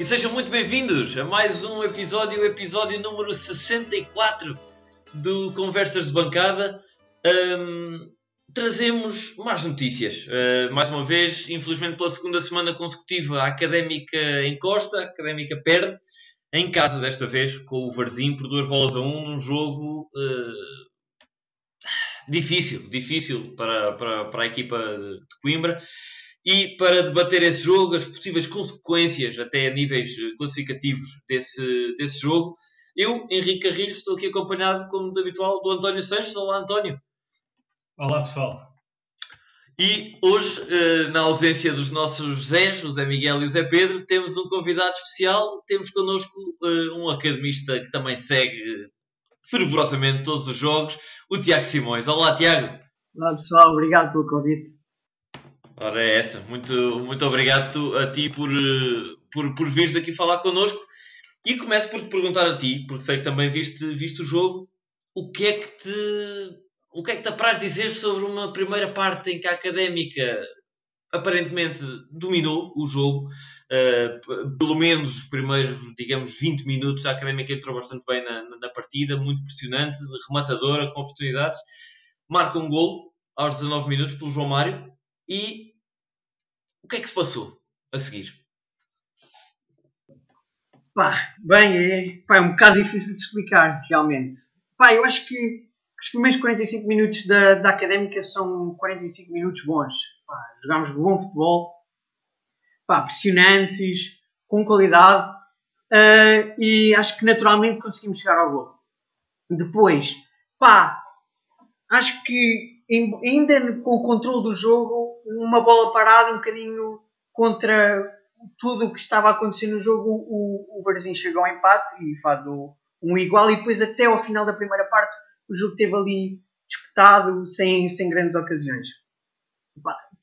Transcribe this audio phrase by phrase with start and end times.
[0.00, 4.58] e sejam muito bem-vindos a mais um episódio, episódio número 64
[5.12, 6.82] do Conversas de Bancada.
[7.58, 8.10] Um,
[8.54, 10.26] trazemos mais notícias.
[10.26, 15.98] Uh, mais uma vez, infelizmente pela segunda semana consecutiva, a Académica encosta, a Académica perde,
[16.54, 20.90] em casa desta vez, com o Varzim por duas bolas a um, num jogo uh,
[22.26, 25.78] difícil, difícil para, para, para a equipa de Coimbra.
[26.44, 32.56] E para debater esse jogo, as possíveis consequências, até a níveis classificativos desse, desse jogo,
[32.96, 36.34] eu, Henrique Carrilho, estou aqui acompanhado, como de habitual, do António Sanches.
[36.36, 36.98] Olá, António.
[37.96, 38.70] Olá, pessoal.
[39.78, 44.04] E hoje, eh, na ausência dos nossos Zés, o Zé Miguel e o Zé Pedro,
[44.04, 45.62] temos um convidado especial.
[45.66, 48.90] Temos connosco eh, um academista que também segue
[49.48, 50.98] fervorosamente todos os jogos,
[51.30, 52.08] o Tiago Simões.
[52.08, 52.78] Olá, Tiago.
[53.16, 53.72] Olá, pessoal.
[53.72, 54.79] Obrigado pelo convite.
[55.82, 56.40] Ora, é essa.
[56.42, 60.78] Muito, muito obrigado a ti por, eh, por, por vires aqui falar connosco.
[61.46, 64.68] E começo por te perguntar a ti, porque sei que também viste, viste o jogo,
[65.14, 68.92] o que é que te o que é que te apraz dizer sobre uma primeira
[68.92, 70.44] parte em que a Académica
[71.12, 73.28] aparentemente dominou o jogo?
[73.72, 78.68] Uh, pelo menos os primeiros, digamos, 20 minutos, a Académica entrou bastante bem na, na
[78.68, 79.98] partida, muito pressionante,
[80.28, 81.60] rematadora, com oportunidades.
[82.28, 84.90] Marca um gol aos 19 minutos pelo João Mário.
[85.28, 85.69] E
[86.82, 87.60] o que é que se passou
[87.92, 88.34] a seguir?
[90.94, 94.38] Pá, bem, é, pá, é um bocado difícil de explicar, realmente.
[94.76, 95.68] Pá, eu acho que
[96.00, 99.94] os primeiros 45 minutos da, da Académica são 45 minutos bons.
[100.26, 101.74] Pá, jogámos bom futebol,
[102.86, 105.30] pá, pressionantes, com qualidade
[105.92, 108.74] uh, e acho que naturalmente conseguimos chegar ao gol.
[109.48, 110.16] Depois,
[110.58, 111.00] pá,
[111.90, 117.00] acho que ainda com o controle do jogo, uma bola parada um bocadinho
[117.32, 118.18] contra
[118.58, 122.18] tudo o que estava a acontecer no jogo, o, o Varzim chegou ao empate e
[122.20, 122.44] faz
[123.02, 125.14] um igual e depois até ao final da primeira parte
[125.48, 128.88] o jogo teve ali disputado sem, sem grandes ocasiões.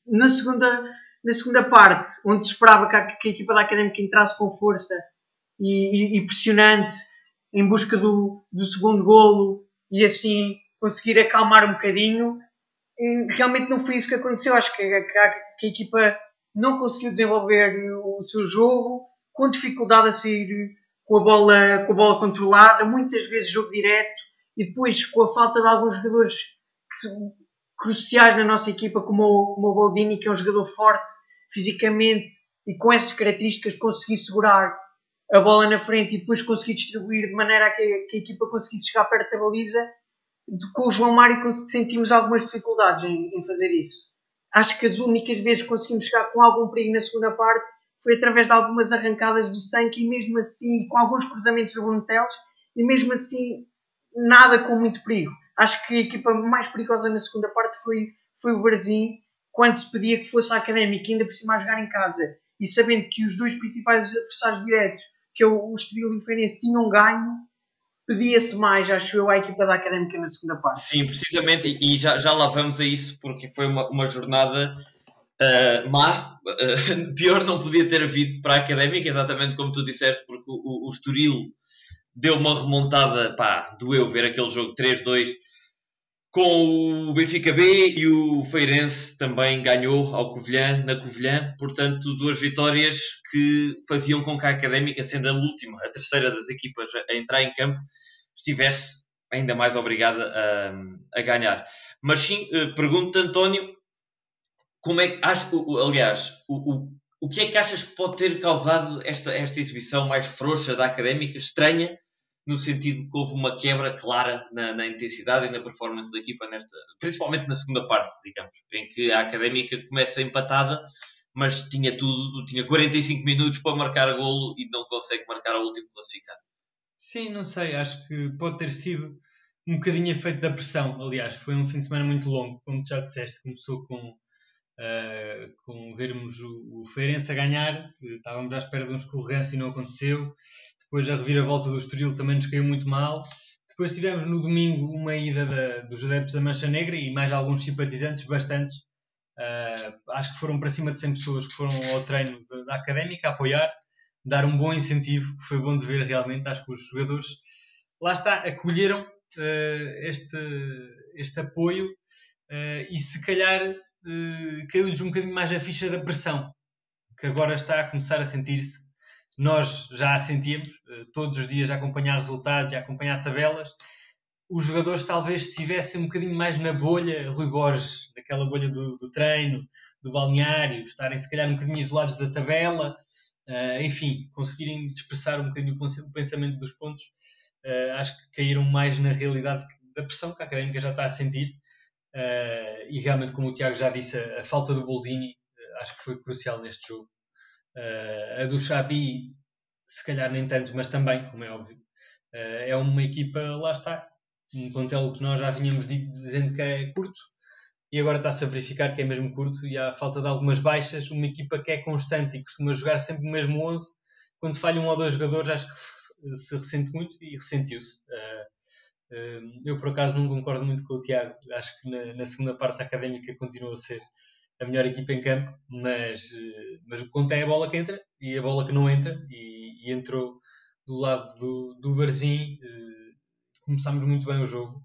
[0.06, 0.82] Na segunda,
[1.22, 4.50] na segunda parte, onde se esperava que a, que a equipa da Académica entrasse com
[4.50, 4.94] força
[5.60, 6.96] e, e, e pressionante
[7.52, 12.38] em busca do, do segundo golo e assim conseguir acalmar um bocadinho,
[13.30, 14.54] realmente não foi isso que aconteceu.
[14.54, 15.02] Acho que a,
[15.58, 16.18] que a, equipa
[16.54, 21.96] não conseguiu desenvolver o seu jogo, com dificuldade a sair com a bola, com a
[21.96, 24.20] bola controlada, muitas vezes jogo direto,
[24.56, 26.34] e depois com a falta de alguns jogadores
[27.78, 31.10] cruciais na nossa equipa, como o, como o Baldini, que é um jogador forte
[31.52, 32.32] fisicamente
[32.66, 34.76] e com essas características conseguir segurar
[35.32, 38.20] a bola na frente e depois conseguir distribuir de maneira a que a, que a
[38.20, 39.90] equipa conseguisse chegar perto da baliza,
[40.74, 44.08] com o João Mário sentimos algumas dificuldades em, em, fazer isso.
[44.54, 47.66] Acho que as únicas vezes que conseguimos chegar com algum perigo na segunda parte
[48.02, 52.06] foi através de algumas arrancadas do Sank e mesmo assim com alguns cruzamentos do Bruno
[52.76, 53.66] e mesmo assim
[54.14, 55.32] nada com muito perigo.
[55.58, 58.08] Acho que a equipa mais perigosa na segunda parte foi,
[58.40, 59.18] foi o Varzim,
[59.50, 62.22] quando se pedia que fosse a Académica, ainda por cima a jogar em casa,
[62.60, 65.02] e sabendo que os dois principais adversários diretos,
[65.34, 67.32] que é o, Estoril e o Feirense, tinham ganho,
[68.08, 70.80] pedia-se mais, acho eu, à equipa da Académica na segunda parte.
[70.80, 74.74] Sim, precisamente, e já, já lá vamos a isso, porque foi uma, uma jornada
[75.40, 76.38] uh, má.
[76.46, 80.88] Uh, pior não podia ter havido para a Académica, exatamente como tu disseste, porque o,
[80.88, 81.52] o, Estoril
[82.16, 85.28] deu uma remontada, pá, doeu ver aquele jogo 3-2
[86.30, 92.38] com o Benfica B e o Feirense também ganhou ao Covilhã, na Covilhã, portanto duas
[92.38, 93.00] vitórias
[93.30, 97.42] que faziam com que a Académica, sendo a última, a terceira das equipas a entrar
[97.42, 97.78] em campo,
[98.36, 101.66] estivesse ainda mais obrigada a, a ganhar.
[102.02, 103.74] Mas sim, eh, pergunto-te António,
[104.80, 106.88] como é que, acho, aliás, o, o,
[107.22, 110.86] o que é que achas que pode ter causado esta, esta exibição mais frouxa da
[110.86, 111.98] Académica, estranha,
[112.48, 116.48] no sentido que houve uma quebra clara na, na, intensidade e na performance da equipa,
[116.48, 120.82] nesta, principalmente na segunda parte, digamos, em que a Académica começa empatada,
[121.34, 125.88] mas tinha tudo, tinha 45 minutos para marcar golo e não consegue marcar ao último
[125.92, 126.38] classificado.
[126.96, 129.20] Sim, não sei, acho que pode ter sido
[129.66, 131.02] um bocadinho efeito da pressão.
[131.02, 135.94] Aliás, foi um fim de semana muito longo, como já disseste, começou com, uh, com
[135.94, 140.34] vermos o, o Feirense a ganhar, estávamos à espera de um escorrência e não aconteceu.
[140.90, 143.22] Depois a reviravolta do Estoril também nos caiu muito mal.
[143.68, 147.62] Depois tivemos no domingo uma ida da, dos adeptos da Mancha Negra e mais alguns
[147.62, 148.78] simpatizantes, bastantes.
[149.38, 152.74] Uh, acho que foram para cima de 100 pessoas que foram ao treino da, da
[152.76, 153.70] Académica a apoiar,
[154.24, 156.48] dar um bom incentivo, que foi bom de ver realmente.
[156.48, 157.26] Acho que os jogadores,
[158.00, 160.38] lá está, acolheram uh, este,
[161.16, 163.60] este apoio uh, e se calhar
[164.70, 166.50] caiu-lhes um bocadinho mais a ficha da pressão,
[167.18, 168.87] que agora está a começar a sentir-se
[169.38, 173.72] nós já a sentíamos, uh, todos os dias a acompanhar resultados, a acompanhar tabelas.
[174.50, 179.10] Os jogadores talvez estivessem um bocadinho mais na bolha Rui Borges, naquela bolha do, do
[179.10, 179.64] treino,
[180.02, 182.96] do balneário, estarem se calhar um bocadinho isolados da tabela,
[183.48, 187.04] uh, enfim, conseguirem expressar um bocadinho o pensamento dos pontos.
[187.64, 189.64] Uh, acho que caíram mais na realidade
[189.94, 191.54] da pressão que a académica já está a sentir.
[192.12, 195.36] Uh, e realmente, como o Tiago já disse, a, a falta do Boldini
[195.80, 197.08] acho que foi crucial neste jogo.
[198.40, 199.34] A do Xabi,
[199.86, 201.78] se calhar nem tanto, mas também, como é óbvio.
[202.32, 204.08] é uma equipa, lá está,
[204.54, 207.20] um plantel que nós já vinhamos dizendo que é curto,
[207.90, 211.10] e agora está-se a verificar que é mesmo curto e há falta de algumas baixas.
[211.10, 213.86] Uma equipa que é constante e costuma jogar sempre o mesmo 11,
[214.38, 218.00] quando falha um ou dois jogadores, acho que se, se ressente muito e ressentiu-se.
[218.00, 221.34] Uh, uh, eu, por acaso, não concordo muito com o Tiago.
[221.52, 224.02] Acho que na, na, segunda parte académica continua a ser
[224.60, 227.76] a melhor equipa em campo, mas, uh, mas o que conta é a bola que
[227.76, 229.20] entra e a bola que não entra.
[229.30, 230.38] E, e entrou
[230.86, 232.58] do lado do, do Varzim.
[233.62, 234.84] começámos muito bem o jogo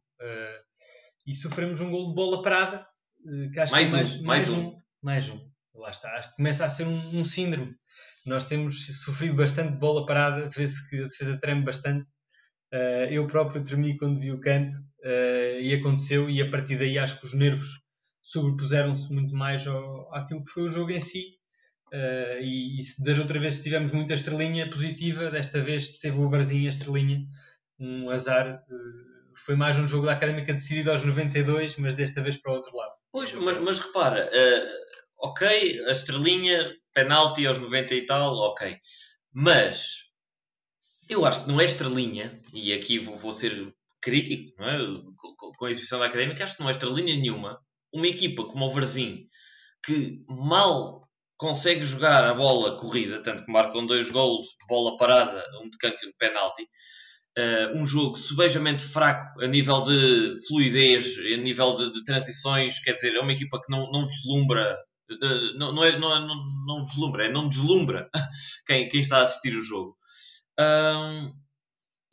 [1.26, 2.86] e sofremos um gol de bola parada
[3.26, 4.78] eh, que acho mais, que um, mais, mais um, um.
[5.02, 5.40] Mais um.
[5.74, 6.12] Lá está.
[6.14, 7.74] Acho que começa a ser um, um síndrome.
[8.26, 12.10] Nós temos sofrido bastante bola parada, vê-se que a defesa treme bastante.
[13.12, 14.74] Eu próprio tremi quando vi o canto
[15.62, 17.83] e aconteceu, e a partir daí acho que os nervos
[18.24, 21.38] sobrepuseram-se muito mais ao, àquilo que foi o jogo em si.
[21.94, 26.68] Uh, e, e das outras vezes tivemos muita estrelinha positiva, desta vez teve o Varzinho
[26.68, 27.24] estrelinha,
[27.80, 28.64] um azar.
[29.46, 32.76] foi mais um jogo da Académica decidido aos 92, mas desta vez para o outro
[32.76, 32.94] lado.
[33.12, 38.76] Pois, mas, mas repara, uh, ok, a estrelinha, penalti aos 90 e tal, ok.
[39.32, 40.04] Mas
[41.10, 44.78] eu acho que não é estrelinha, e aqui vou, vou ser crítico é?
[45.38, 47.60] com, com, a exibição da académica, acho que não é estrelinha nenhuma.
[47.94, 49.28] Uma equipa como o Varzim,
[49.86, 51.04] que mal
[51.38, 55.78] consegue jogar a bola corrida, tanto que marcam dois golos de bola parada, um de
[55.78, 56.64] canto e um de penalti,
[57.38, 62.94] uh, um jogo subejamente fraco a nível de fluidez, a nível de, de transições, quer
[62.94, 64.78] dizer, é uma equipa que não, não vislumbra,
[65.12, 68.10] uh, não, não, é, não, é, não, não vislumbra, é não deslumbra
[68.66, 69.98] quem, quem está a assistir o jogo.
[70.60, 71.34] Um,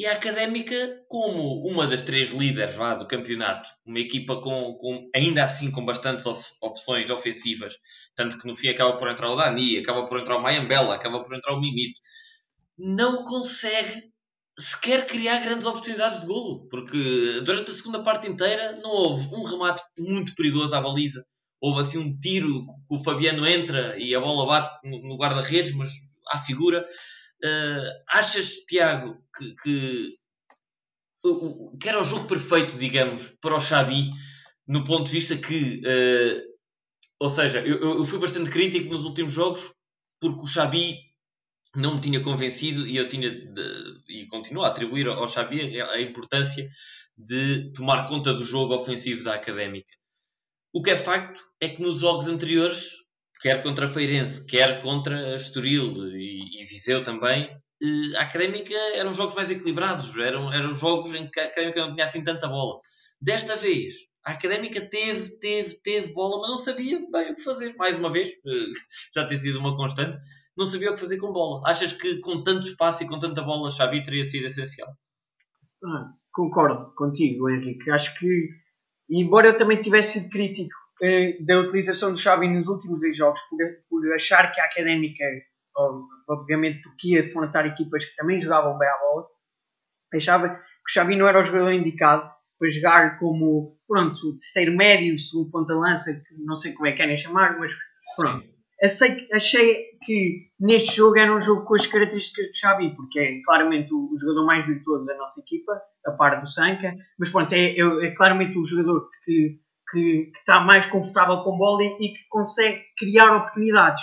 [0.01, 5.11] e a Académica, como uma das três líderes lá, do campeonato, uma equipa com, com,
[5.15, 6.25] ainda assim com bastantes
[6.63, 7.75] opções ofensivas,
[8.15, 11.23] tanto que no fim acaba por entrar o Dani, acaba por entrar o Mayambela, acaba
[11.23, 12.01] por entrar o Mimito,
[12.79, 14.11] não consegue
[14.59, 19.45] sequer criar grandes oportunidades de golo, porque durante a segunda parte inteira não houve um
[19.45, 21.23] remate muito perigoso à baliza.
[21.61, 25.91] Houve assim um tiro que o Fabiano entra e a bola bate no guarda-redes, mas
[26.29, 26.83] à figura.
[27.43, 30.17] Uh, achas, Tiago, que, que,
[31.81, 34.11] que, era o jogo perfeito, digamos, para o Xabi,
[34.69, 36.43] no ponto de vista que, uh,
[37.19, 39.73] ou seja, eu, eu fui bastante crítico nos últimos jogos,
[40.21, 40.99] porque o Xabi
[41.75, 46.01] não me tinha convencido e eu tinha de, e continuo a atribuir ao Xabi a
[46.01, 46.69] importância
[47.17, 49.95] de tomar conta do jogo ofensivo da Académica.
[50.73, 52.91] O que é facto é que nos jogos anteriores,
[53.41, 57.51] quer contra a Feirense, quer contra Estoril e, e Viseu também,
[57.83, 61.95] eh, a Académica eram jogos mais equilibrados, eram, eram jogos em que a Académica não
[61.95, 62.81] tinha assim tanta bola.
[63.21, 67.75] Desta vez, a Académica teve, teve, teve bola, mas não sabia bem o que fazer.
[67.77, 68.73] Mais uma vez, eh,
[69.15, 70.19] já tem sido uma constante,
[70.57, 71.63] não sabia o que fazer com bola.
[71.67, 74.89] Achas que com tanto espaço e com tanta bola, Xavi teria sido essencial?
[75.83, 77.91] Ah, concordo contigo, Henrique.
[77.91, 78.49] Acho que,
[79.09, 80.80] embora eu também tivesse sido crítico
[81.41, 85.25] da utilização do Xavi nos últimos dois jogos, por, por achar que a Académica,
[86.29, 89.27] obviamente porque ia enfrentar equipas que também jogavam bem a bola,
[90.15, 94.77] achava que o Xavi não era o jogador indicado para jogar como, pronto, o terceiro
[94.77, 97.73] médio, segundo ponta-lança, não sei como é que querem chamar, mas
[98.17, 98.47] pronto.
[98.83, 103.41] Achei, achei que neste jogo era um jogo com as características do Xavi, porque é
[103.45, 107.53] claramente o, o jogador mais virtuoso da nossa equipa, a par do Sanca, mas pronto,
[107.53, 109.59] é, é, é claramente o jogador que,
[109.91, 114.03] que, que, está mais confortável com bola e, e que consegue criar oportunidades.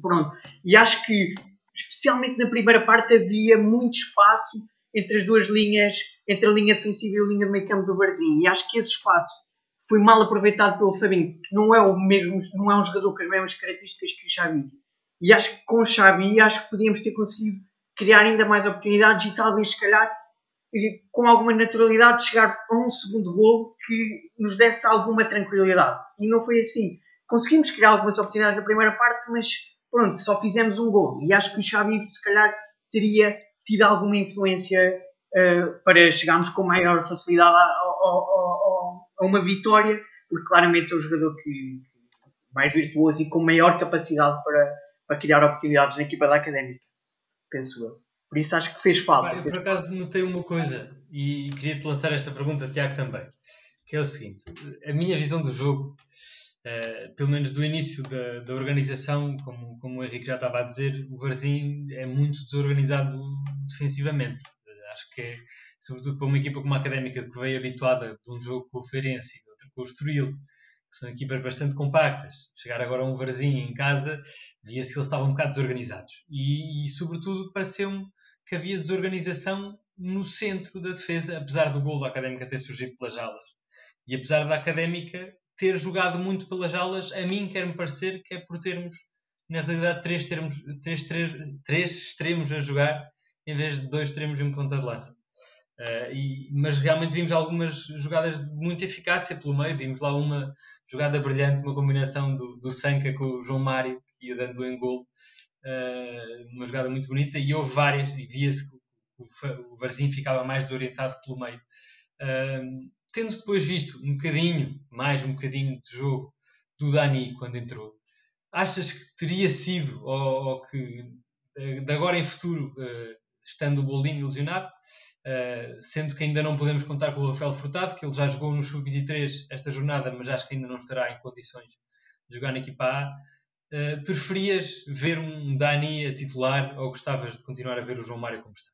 [0.00, 0.36] Pronto.
[0.64, 1.34] E acho que,
[1.74, 4.58] especialmente na primeira parte, havia muito espaço
[4.94, 5.96] entre as duas linhas,
[6.28, 8.40] entre a linha defensiva e a linha de meio campo do Varzinho.
[8.40, 9.34] E acho que esse espaço
[9.88, 13.22] foi mal aproveitado pelo Fabinho, que não é o mesmo, não é um jogador com
[13.22, 14.64] as mesmas características que o Xavi.
[15.20, 17.58] E acho que com o Xavi, acho que podíamos ter conseguido
[17.96, 20.10] criar ainda mais oportunidades e talvez, se calhar,
[21.10, 26.00] com alguma naturalidade, chegar a um segundo gol que nos desse alguma tranquilidade.
[26.20, 26.98] E não foi assim.
[27.26, 29.48] Conseguimos criar algumas oportunidades na primeira parte, mas
[29.90, 31.20] pronto, só fizemos um gol.
[31.22, 32.54] E acho que o Xavi, se calhar,
[32.90, 35.00] teria tido alguma influência
[35.34, 41.00] uh, para chegarmos com maior facilidade ao, ao, a uma vitória, porque claramente é o
[41.00, 41.80] jogador que,
[42.54, 44.74] mais virtuoso e com maior capacidade para,
[45.06, 46.80] para criar oportunidades na equipa da Académica.
[47.50, 48.05] penso eu.
[48.36, 49.34] Por isso acho que fez falta.
[49.34, 53.26] eu por acaso notei uma coisa e queria te lançar esta pergunta, Tiago, também,
[53.86, 54.44] que é o seguinte:
[54.86, 55.96] a minha visão do jogo,
[56.66, 60.64] uh, pelo menos do início da, da organização, como, como o Henrique já estava a
[60.64, 63.18] dizer, o Varzim é muito desorganizado
[63.70, 64.44] defensivamente.
[64.44, 65.38] Uh, acho que é,
[65.80, 68.86] sobretudo para uma equipa como a Académica, que veio habituada de um jogo com o
[68.86, 70.32] Feirense e de outro com o Estoril,
[70.90, 72.50] que são equipas bastante compactas.
[72.54, 74.20] Chegar agora a um Varzim em casa,
[74.62, 76.12] via-se que eles estavam um bocado desorganizados.
[76.28, 78.04] E, e sobretudo, pareceu-me
[78.46, 83.16] que havia desorganização no centro da defesa, apesar do gol da Académica ter surgido pelas
[83.16, 83.44] alas.
[84.06, 88.40] E apesar da Académica ter jogado muito pelas alas, a mim quer-me parecer que é
[88.40, 88.94] por termos,
[89.48, 91.32] na realidade, três, termos, três, três,
[91.64, 93.08] três extremos a jogar
[93.46, 95.16] em vez de dois extremos e um ponta de lança.
[95.78, 99.76] Uh, e, mas realmente vimos algumas jogadas de muita eficácia pelo meio.
[99.76, 100.54] Vimos lá uma
[100.90, 104.78] jogada brilhante, uma combinação do, do Sanca com o João Mário, que ia dando em
[104.78, 105.06] gol.
[105.66, 107.38] Uh, uma jogada muito bonita.
[107.38, 108.76] E houve várias, e via-se que
[109.18, 111.60] o, o Varzim ficava mais desorientado pelo meio.
[112.22, 116.32] Uh, tendo depois visto um bocadinho, mais um bocadinho de jogo
[116.78, 117.94] do Dani quando entrou,
[118.52, 121.04] achas que teria sido, ou, ou que
[121.56, 122.74] de agora em futuro,
[123.42, 124.70] estando o Bolinho lesionado,
[125.26, 128.54] Uh, sendo que ainda não podemos contar com o Rafael Furtado, que ele já jogou
[128.54, 131.66] no Sub-23 esta jornada, mas acho que ainda não estará em condições
[132.28, 133.12] de jogar na equipa A.
[133.72, 138.18] Uh, preferias ver um Dani a titular ou gostavas de continuar a ver o João
[138.18, 138.70] Mário como está?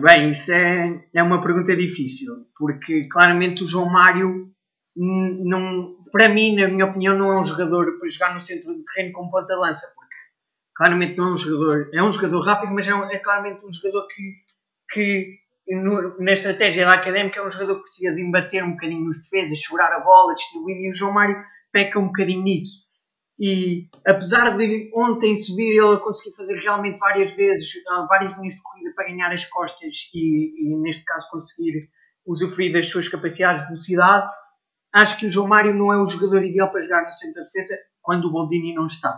[0.00, 4.52] Bem, isso é, é uma pergunta difícil, porque claramente o João Mário,
[4.96, 8.84] não, para mim, na minha opinião, não é um jogador para jogar no centro do
[8.84, 9.86] terreno como ponta-lança,
[10.72, 13.72] claramente não é um jogador, é um jogador rápido, mas é, um, é claramente um
[13.72, 14.34] jogador que,
[14.90, 15.38] que
[15.74, 19.18] no, na estratégia da académica é um jogador que precisa de embater um bocadinho nos
[19.20, 21.36] defesas, segurar a bola, distribuir, e o João Mário
[21.72, 22.86] peca um bocadinho nisso.
[23.38, 28.62] E apesar de ontem subir ele conseguir fazer realmente várias vezes, ah, várias linhas de
[28.62, 31.90] corrida para ganhar as costas e, e neste caso conseguir
[32.24, 34.30] usufruir das suas capacidades de velocidade,
[34.92, 37.46] acho que o João Mário não é o jogador ideal para jogar no centro de
[37.46, 39.14] defesa quando o Boldini não está.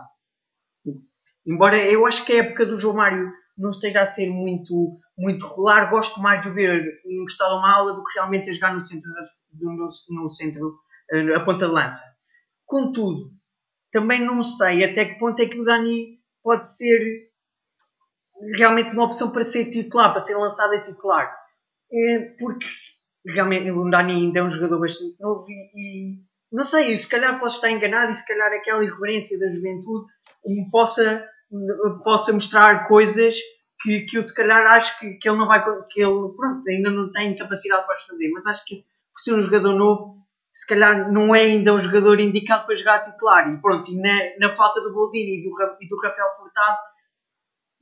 [1.45, 5.45] Embora eu acho que a época do João Mário não esteja a ser muito, muito
[5.47, 8.83] regular, gosto mais de ver encostado a uma aula do que realmente a jogar no
[8.83, 9.11] centro,
[9.59, 10.79] no, no centro
[11.11, 12.01] eh, a ponta de lança.
[12.65, 13.29] Contudo,
[13.91, 16.99] também não sei até que ponto é que o Dani pode ser
[18.55, 21.35] realmente uma opção para ser titular, para ser lançado a titular.
[21.91, 22.65] É porque
[23.27, 26.19] realmente o Dani ainda é um jogador bastante novo e, e
[26.51, 30.05] não sei, se calhar posso estar enganado e se calhar aquela irreverência da juventude
[30.45, 31.27] me possa,
[32.03, 33.35] possa mostrar coisas
[33.81, 36.89] que, que eu se calhar acho que, que ele não vai que ele pronto, ainda
[36.89, 38.83] não tem capacidade para fazer, mas acho que
[39.13, 40.19] por ser um jogador novo
[40.53, 44.17] se calhar não é ainda o jogador indicado para jogar titular e pronto, e na,
[44.39, 46.77] na falta do Boldini e do, e do Rafael Furtado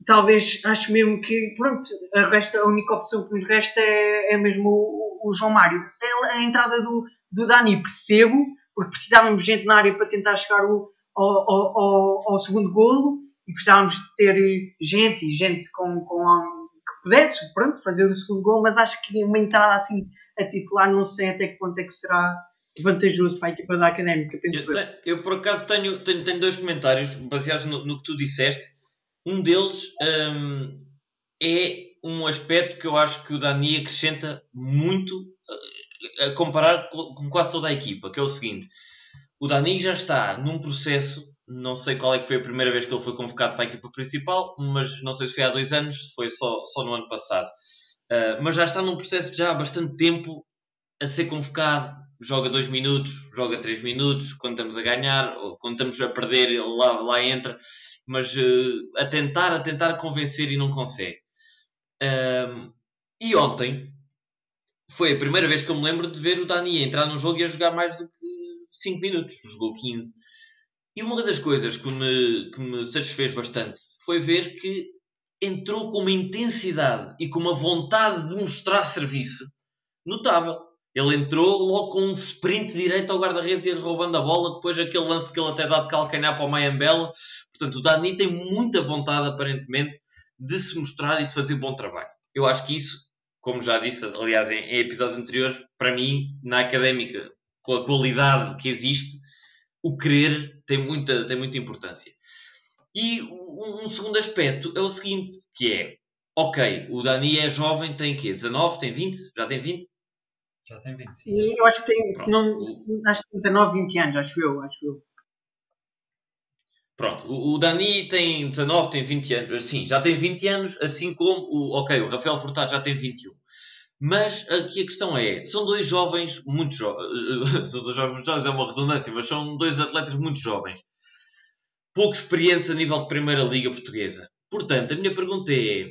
[0.08, 4.36] talvez acho mesmo que pronto, a, resta, a única opção que nos resta é, é
[4.36, 5.80] mesmo o, o João Mário.
[5.80, 10.36] A, a entrada do, do Dani percebo, porque precisávamos de gente na área para tentar
[10.36, 16.00] chegar o, ao, ao, ao, segundo golo e precisávamos de ter gente e gente com,
[16.04, 20.06] com que pudesse pronto, fazer o segundo golo, mas acho que uma entrada assim
[20.38, 22.36] a titular não sei até que ponto é que será
[22.82, 24.72] vantajoso para a equipa da Académica, penso eu.
[24.72, 28.72] Tenho, eu por acaso tenho, tenho, tenho dois comentários baseados no, no, que tu disseste.
[29.26, 30.86] Um deles um,
[31.42, 35.26] é um aspecto que eu acho que o Dani acrescenta muito
[36.20, 38.68] a comparar com quase toda a equipa, que é o seguinte:
[39.40, 42.84] o Dani já está num processo, não sei qual é que foi a primeira vez
[42.84, 45.72] que ele foi convocado para a equipa principal, mas não sei se foi há dois
[45.72, 47.48] anos, se foi só, só no ano passado.
[48.10, 50.44] Uh, mas já está num processo já há bastante tempo
[51.00, 51.88] a ser convocado.
[52.20, 56.48] Joga dois minutos, joga três minutos, quando estamos a ganhar, ou quando estamos a perder,
[56.48, 57.56] ele lá, lá entra,
[58.06, 61.18] mas uh, a tentar, a tentar convencer e não consegue.
[62.02, 62.72] Uh,
[63.20, 63.92] e ontem,
[64.90, 67.38] foi a primeira vez que eu me lembro de ver o Dani entrar num jogo
[67.38, 68.14] e a jogar mais do que
[68.72, 70.12] 5 minutos, jogou 15.
[70.98, 74.88] E uma das coisas que me, que me satisfez bastante foi ver que
[75.40, 79.44] entrou com uma intensidade e com uma vontade de mostrar serviço
[80.04, 80.58] notável.
[80.92, 85.04] Ele entrou logo com um sprint direito ao guarda-redes e roubando a bola, depois aquele
[85.04, 87.12] lance que ele até dá de calcanhar para o Mayambela.
[87.56, 90.00] Portanto, o Dani tem muita vontade, aparentemente,
[90.36, 92.10] de se mostrar e de fazer bom trabalho.
[92.34, 93.06] Eu acho que isso
[93.40, 97.30] como já disse, aliás, em, em episódios anteriores, para mim, na académica,
[97.62, 99.16] com a qualidade que existe,
[99.82, 102.12] o querer tem muita, tem muita importância.
[102.94, 105.96] E um, um, segundo aspecto é o seguinte, que é,
[106.36, 108.32] ok, o Dani é jovem, tem quê?
[108.32, 109.16] 19, tem 20?
[109.36, 109.86] Já tem 20?
[110.66, 111.54] Já tem 20, sim.
[111.56, 112.62] Eu acho que tem, se não,
[113.06, 115.02] acho que tem 19, 20 anos, acho eu, acho eu.
[116.96, 119.64] Pronto, o, o Dani tem 19, tem 20 anos.
[119.64, 121.78] Sim, já tem 20 anos, assim como o.
[121.78, 123.32] Ok, o Rafael Furtado já tem 21.
[124.00, 127.70] Mas aqui a questão é: são dois jovens muito jovens.
[127.70, 130.80] são dois jovens muito jovens, é uma redundância, mas são dois atletas muito jovens.
[131.94, 134.28] Pouco experientes a nível de Primeira Liga Portuguesa.
[134.50, 135.90] Portanto, a minha pergunta é: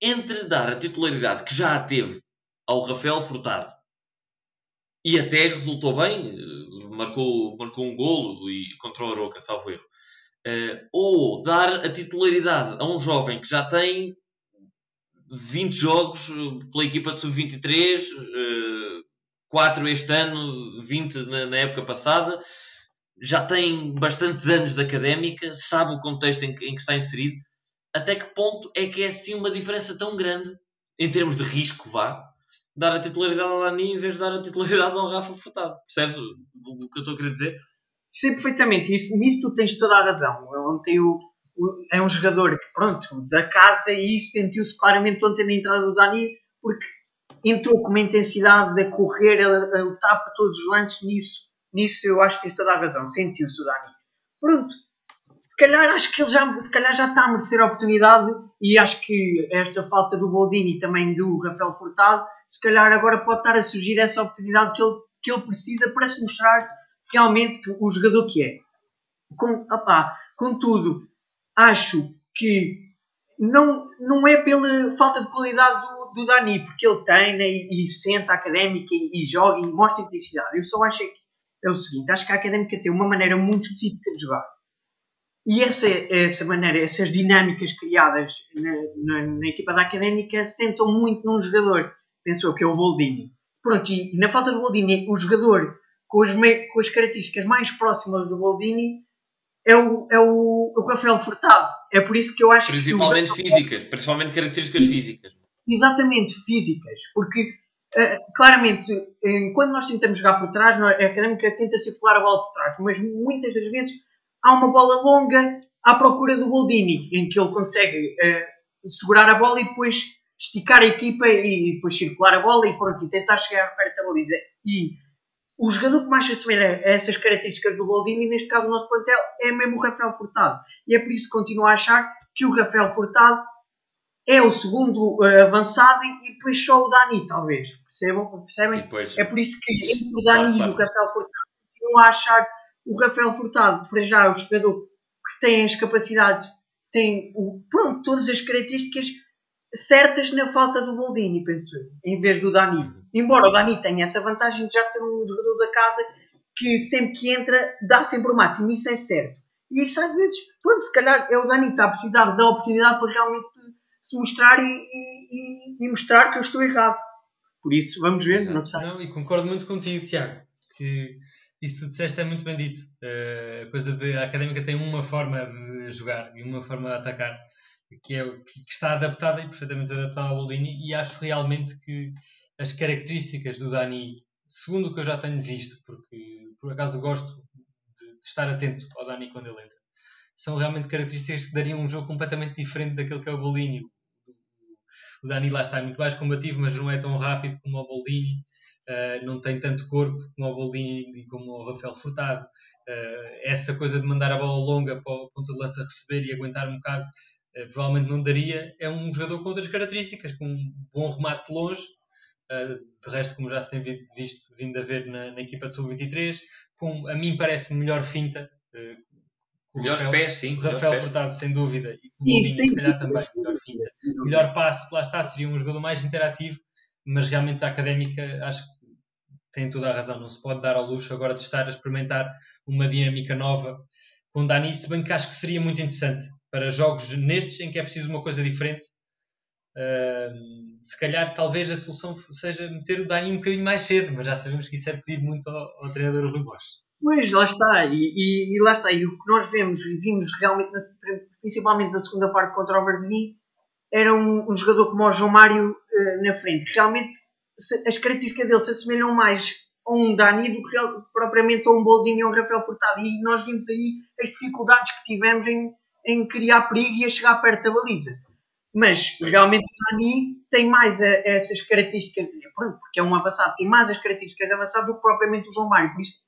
[0.00, 2.20] entre dar a titularidade que já a teve
[2.66, 3.70] ao Rafael Furtado
[5.04, 6.36] e até resultou bem,
[6.90, 9.84] marcou, marcou um golo e contra o Aroca, salvo erro.
[10.46, 14.16] Uh, ou dar a titularidade a um jovem que já tem
[15.32, 19.04] 20 jogos eh, pela equipa de sub-23, uh,
[19.48, 22.42] 4 este ano, 20 na, época passada,
[23.20, 27.36] já tem bastantes anos de académica, sabe o contexto em que, está inserido.
[27.94, 30.50] Até que ponto é que é assim uma diferença tão grande
[30.98, 32.22] em termos de risco, vá,
[32.76, 35.76] dar a titularidade ao Dani em vez de dar a titularidade ao Rafa Furtado.
[35.86, 37.54] Percebes o, que eu estou a querer dizer?
[38.12, 38.94] Sei perfeitamente.
[38.94, 40.46] Isso, nisso tu tens toda a razão.
[40.70, 41.31] Ontem o, o,
[41.92, 45.94] é um jogador que, pronto, da casa e isso sentiu-se claramente ontem na entrada do
[45.94, 46.28] Dani,
[46.60, 46.86] porque
[47.44, 51.02] entrou com uma intensidade de correr, a, a lutar por todos os lances.
[51.02, 51.40] Nisso,
[51.72, 53.08] nisso eu acho que tens toda a razão.
[53.08, 53.92] Sentiu-se o Dani.
[54.40, 54.72] Pronto.
[55.40, 58.78] Se calhar acho que ele já, se calhar já está a merecer a oportunidade e
[58.78, 63.38] acho que esta falta do Boldini e também do Rafael Furtado se calhar agora pode
[63.38, 66.68] estar a surgir essa oportunidade que ele, que ele precisa para se mostrar
[67.12, 68.58] realmente o jogador que é.
[69.36, 71.08] Com, opá, contudo,
[71.56, 72.78] acho que
[73.38, 77.88] não, não é pela falta de qualidade do, do Dani, porque ele treina e, e
[77.88, 80.56] senta a académica e, e, joga e mostra intensidade.
[80.56, 81.12] Eu só acho que
[81.64, 84.44] é o seguinte: acho que a académica tem uma maneira muito específica de jogar.
[85.44, 88.70] E essa, essa maneira, essas dinâmicas criadas na,
[89.04, 91.92] na, na equipa da académica sentam muito num jogador
[92.24, 93.32] pensou que é o Boldini.
[93.62, 98.28] Pronto, e, na falta do Boldini, o jogador com as, com as características mais próximas
[98.28, 99.04] do Boldini
[99.66, 101.72] é o, é o, o Rafael Furtado.
[101.92, 103.42] É por isso que eu acho principalmente que.
[103.42, 105.32] Principalmente físicas, principalmente características físicas.
[105.68, 106.98] Exatamente, físicas.
[107.14, 107.42] Porque,
[107.96, 112.42] uh, claramente, uh, quando nós tentamos jogar por trás, a académica tenta circular a bola
[112.42, 113.92] por trás, mas muitas das vezes
[114.42, 119.34] há uma bola longa à procura do Boldini, em que ele consegue uh, segurar a
[119.34, 120.04] bola e depois
[120.38, 124.02] esticar a equipa e depois circular a bola e pronto, e tentar chegar perto da
[124.02, 124.34] baliza.
[124.66, 124.90] E
[125.58, 128.88] o jogador que mais se assemelha a essas características do Boldini, neste caso o nosso
[128.88, 130.60] plantel, é mesmo o Rafael Furtado.
[130.86, 133.42] E é por isso que continuo a achar que o Rafael Furtado
[134.26, 137.70] é o segundo uh, avançado e, depois só o Dani, talvez.
[137.84, 138.44] Percebam?
[138.44, 138.82] Percebem?
[138.82, 142.08] Depois, é por isso que entre o Dani claro, e o Rafael Furtado, continuo a
[142.08, 142.48] achar
[142.86, 146.48] o Rafael Furtado, para já, o jogador que tem as capacidades,
[146.90, 149.06] tem o, pronto, todas as características
[149.74, 152.82] certas na falta do Boldini, penso eu, em vez do Dani.
[152.82, 153.02] Uhum.
[153.14, 156.02] Embora o Dani tenha essa vantagem de já ser um jogador da casa
[156.56, 159.40] que sempre que entra dá sempre o máximo, isso é certo.
[159.70, 162.46] E isso às vezes, pronto, se calhar é o Dani que está a precisar da
[162.46, 163.46] oportunidade para realmente
[164.02, 166.98] se mostrar e, e, e mostrar que eu estou errado.
[167.62, 168.54] Por isso, vamos ver, Exato.
[168.54, 168.80] não sei.
[168.80, 170.42] Não, e concordo muito contigo, Tiago,
[170.76, 171.16] que
[171.62, 172.78] isso que tu disseste é muito bem dito.
[173.02, 176.96] Uh, a coisa de a académica tem uma forma de jogar e uma forma de
[176.96, 177.38] atacar
[178.02, 182.12] que, é, que está adaptada e perfeitamente adaptada ao Boldini e acho realmente que
[182.58, 187.34] as características do Dani, segundo o que eu já tenho visto, porque por acaso gosto
[187.96, 189.78] de, de estar atento ao Dani quando ele entra,
[190.36, 193.82] são realmente características que dariam um jogo completamente diferente daquele que é o Boldini.
[195.22, 198.44] O Dani lá está muito mais combativo, mas não é tão rápido como o Boldini.
[198.88, 202.44] Uh, não tem tanto corpo como o Boldini e como o Rafael Furtado.
[202.88, 206.32] Uh, essa coisa de mandar a bola longa para o ponto de lança receber e
[206.32, 207.04] aguentar um bocado
[207.52, 208.74] provavelmente não daria.
[208.80, 211.82] É um jogador com outras características, com um bom remate de longe,
[212.50, 213.82] uh, de resto, como já se tem
[214.16, 216.38] visto, vindo a ver na, na equipa de sub-23,
[216.76, 218.50] com a mim parece melhor finta.
[218.74, 220.56] Uh, melhor Rafael, pés, sim.
[220.56, 223.84] Rafael Furtado, sem dúvida, e com o se calhar também, melhor finta.
[224.24, 226.58] Melhor passe, lá está, seria um jogador mais interativo,
[227.04, 228.82] mas realmente a académica acho que
[229.52, 230.20] tem toda a razão.
[230.20, 232.30] Não se pode dar ao luxo agora de estar a experimentar
[232.66, 233.78] uma dinâmica nova
[234.30, 237.78] com Dani, se bem que acho que seria muito interessante para jogos nestes em que
[237.78, 238.84] é preciso uma coisa diferente.
[239.74, 244.26] Uh, se calhar, talvez a solução seja meter o Dani um bocadinho mais cedo, mas
[244.26, 246.82] já sabemos que isso é pedir muito ao, ao treinador Rui Bosch.
[247.00, 250.26] Pois, lá está, e, e, e, lá está, e o que nós vemos e vimos
[250.38, 250.78] realmente, na,
[251.40, 253.34] principalmente na segunda parte contra o Varzim,
[253.92, 256.70] era um, um, jogador como o João Mário uh, na frente.
[256.74, 257.12] Realmente,
[257.58, 259.54] se, as características dele se assemelham mais
[259.86, 260.78] a um Dani do que
[261.12, 263.00] propriamente a um Boldinho a um Rafael Furtado.
[263.00, 265.72] E nós vimos aí as dificuldades que tivemos em,
[266.06, 268.10] em criar perigo e a chegar perto da baliza.
[268.74, 273.68] Mas realmente o Dani tem mais a, a essas características, porque é um avançado, tem
[273.68, 275.92] mais as características de avançado do que propriamente o João Mário.
[275.92, 276.22] Por isso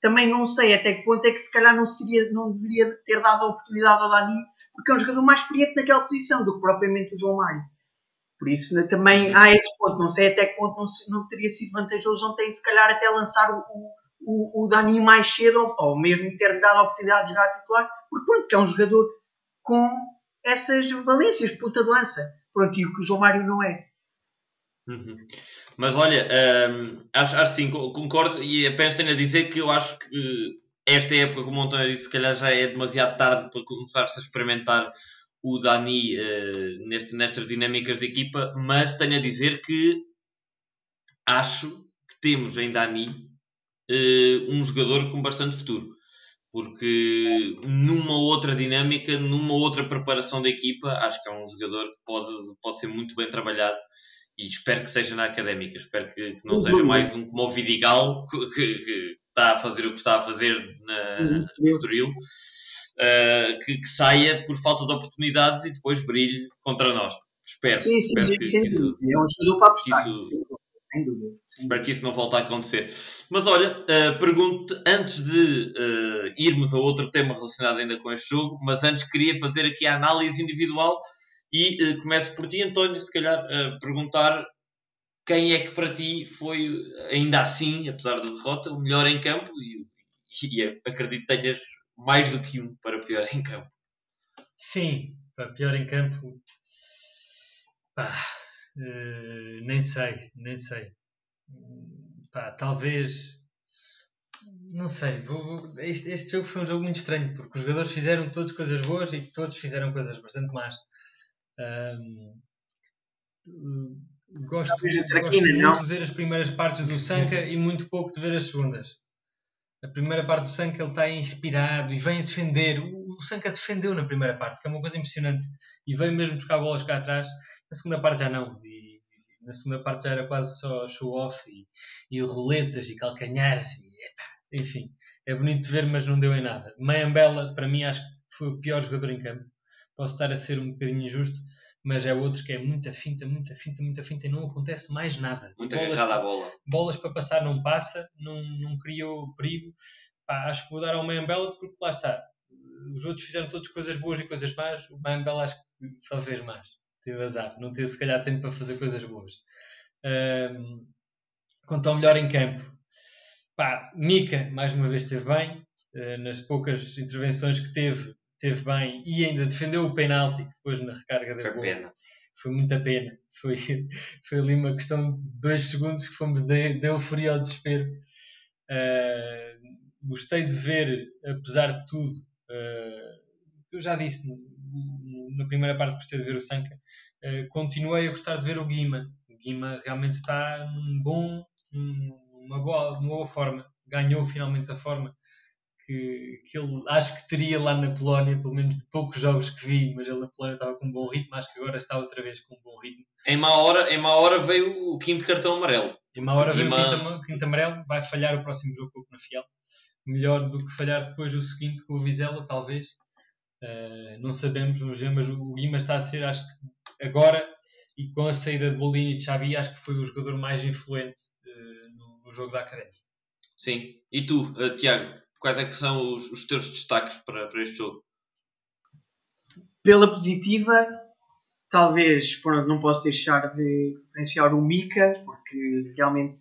[0.00, 2.96] também não sei até que ponto é que se calhar não, se teria, não deveria
[3.04, 6.54] ter dado a oportunidade ao Dani, porque é um jogador mais experiente naquela posição do
[6.54, 7.62] que propriamente o João Mário.
[8.38, 11.72] Por isso também há esse ponto, não sei até que ponto não, não teria sido
[11.72, 13.64] vantajoso ontem se calhar até lançar o,
[14.20, 17.90] o, o Dani mais cedo ou, ou mesmo ter dado a oportunidade de jogar titular,
[18.24, 19.08] porque pronto, é um jogador
[19.62, 19.88] com
[20.44, 22.22] essas valências, puta de lança.
[22.52, 23.86] Pronto, e o que o João Mário não é.
[24.88, 25.16] Uhum.
[25.76, 26.28] Mas olha,
[26.70, 31.42] um, acho, acho sim, concordo e tenho a dizer que eu acho que esta época,
[31.42, 34.92] como o António disse, se calhar já é demasiado tarde para começar-se a experimentar
[35.42, 40.04] o Dani uh, neste, nestas dinâmicas de equipa, mas tenho a dizer que
[41.26, 43.08] acho que temos em Dani
[43.90, 45.95] uh, um jogador com bastante futuro.
[46.56, 51.98] Porque numa outra dinâmica, numa outra preparação da equipa, acho que é um jogador que
[52.02, 53.76] pode, pode ser muito bem trabalhado
[54.38, 55.76] e espero que seja na académica.
[55.76, 56.58] Espero que, que não uhum.
[56.58, 60.16] seja mais um como o Vidigal, que, que, que, está a fazer o que está
[60.16, 61.46] a fazer na, uhum.
[61.58, 67.12] no Estoril, uh, que, que, saia por falta de oportunidades e depois brilhe contra nós.
[67.46, 67.82] Espero.
[67.82, 70.10] Sim, sim, espero que, sim, que isso, é um para apostar.
[70.10, 70.42] Isso,
[70.96, 71.36] sem dúvida.
[71.46, 72.92] Espero que isso não volte a acontecer.
[73.30, 78.30] Mas olha, uh, pergunto antes de uh, irmos a outro tema relacionado ainda com este
[78.30, 81.00] jogo, mas antes queria fazer aqui a análise individual
[81.52, 84.46] e uh, começo por ti, António, se calhar uh, perguntar
[85.26, 89.50] quem é que para ti foi, ainda assim, apesar da derrota, o melhor em campo
[89.60, 89.86] e,
[90.44, 91.60] e acredito que tenhas
[91.96, 93.68] mais do que um para pior em campo.
[94.56, 96.40] Sim, para pior em campo,
[97.94, 98.08] pá,
[98.76, 100.92] uh, nem sei, nem sei.
[102.32, 103.40] Pá, talvez,
[104.72, 108.30] não sei, vou, este, este, jogo foi um jogo muito estranho, porque os jogadores fizeram
[108.30, 110.76] todas coisas boas e todos fizeram coisas bastante más.
[111.58, 112.40] Um,
[114.46, 118.36] gosto, gosto muito de ver as primeiras partes do Sanka e muito pouco de ver
[118.36, 118.98] as segundas.
[119.86, 122.80] A primeira parte do Sanka ele está inspirado e vem defender.
[122.80, 125.46] O, Sanka defendeu na primeira parte, que é uma coisa impressionante,
[125.86, 127.28] e veio mesmo buscar bolas cá atrás.
[127.70, 128.60] Na segunda parte já não.
[128.64, 129.00] E,
[129.42, 131.66] na segunda parte já era quase só show-off e,
[132.10, 133.68] e roletas e calcanhares.
[134.52, 134.90] E, enfim,
[135.24, 136.74] é bonito de ver, mas não deu em nada.
[136.78, 139.44] Mayambela, para mim, acho que foi o pior jogador em campo
[139.96, 141.38] posso estar a ser um bocadinho injusto,
[141.86, 145.16] mas é outro que é muita finta, muita finta, muita finta e não acontece mais
[145.16, 145.54] nada.
[145.56, 146.50] Muito agarrada a bola.
[146.66, 149.72] Bolas para passar não passa, não, não criou perigo.
[150.26, 152.20] Pá, acho que vou dar ao Mayambela porque lá está.
[152.92, 154.90] Os outros fizeram todas coisas boas e coisas más.
[154.90, 156.66] O Mayambela acho que só fez mais.
[157.04, 157.54] Teve azar.
[157.60, 159.34] Não teve se calhar tempo para fazer coisas boas.
[160.04, 160.84] Um,
[161.68, 162.64] quanto ao melhor em campo,
[163.54, 165.64] pá, Mika mais uma vez esteve bem.
[165.94, 170.80] Uh, nas poucas intervenções que teve, teve bem e ainda defendeu o penalti que depois
[170.80, 171.92] na recarga deu foi pena.
[172.34, 173.18] Foi muita pena.
[173.40, 173.56] Foi,
[174.24, 177.90] foi ali uma questão de dois segundos que fomos de, de euforia ao desespero.
[178.70, 183.26] Uh, gostei de ver, apesar de tudo, uh,
[183.72, 184.28] eu já disse
[185.36, 188.66] na primeira parte gostei de ver o Sanka, uh, continuei a gostar de ver o
[188.66, 189.10] Guima.
[189.28, 193.66] O Guima realmente está num bom, numa boa, numa boa forma.
[193.86, 195.16] Ganhou finalmente a forma
[195.86, 199.66] que, que ele acho que teria lá na Polónia, pelo menos de poucos jogos que
[199.66, 202.22] vi, mas ele na Polónia estava com um bom ritmo, acho que agora está outra
[202.22, 203.04] vez com um bom ritmo.
[203.26, 205.96] Em má hora, em má hora veio o quinto cartão amarelo.
[206.14, 209.06] Em má hora veio o quinto, quinto, amarelo, vai falhar o próximo jogo com o
[209.06, 209.44] Penafiel.
[210.04, 212.88] Melhor do que falhar depois o seguinte com o Vizela, talvez.
[213.62, 217.48] Uh, não sabemos, vamos ver, mas o Guima está a ser, acho que agora,
[217.96, 220.64] e com a saída de Bolini e de Xavi, acho que foi o jogador mais
[220.64, 222.98] influente uh, no, no, jogo da Académica.
[223.56, 223.94] Sim.
[224.12, 225.25] E tu, uh, Tiago?
[225.46, 228.02] Quais é que são os, os teus destaques para, para este jogo?
[229.80, 230.74] Pela positiva,
[231.70, 236.40] talvez pronto, não posso deixar de referenciar o Mika, porque realmente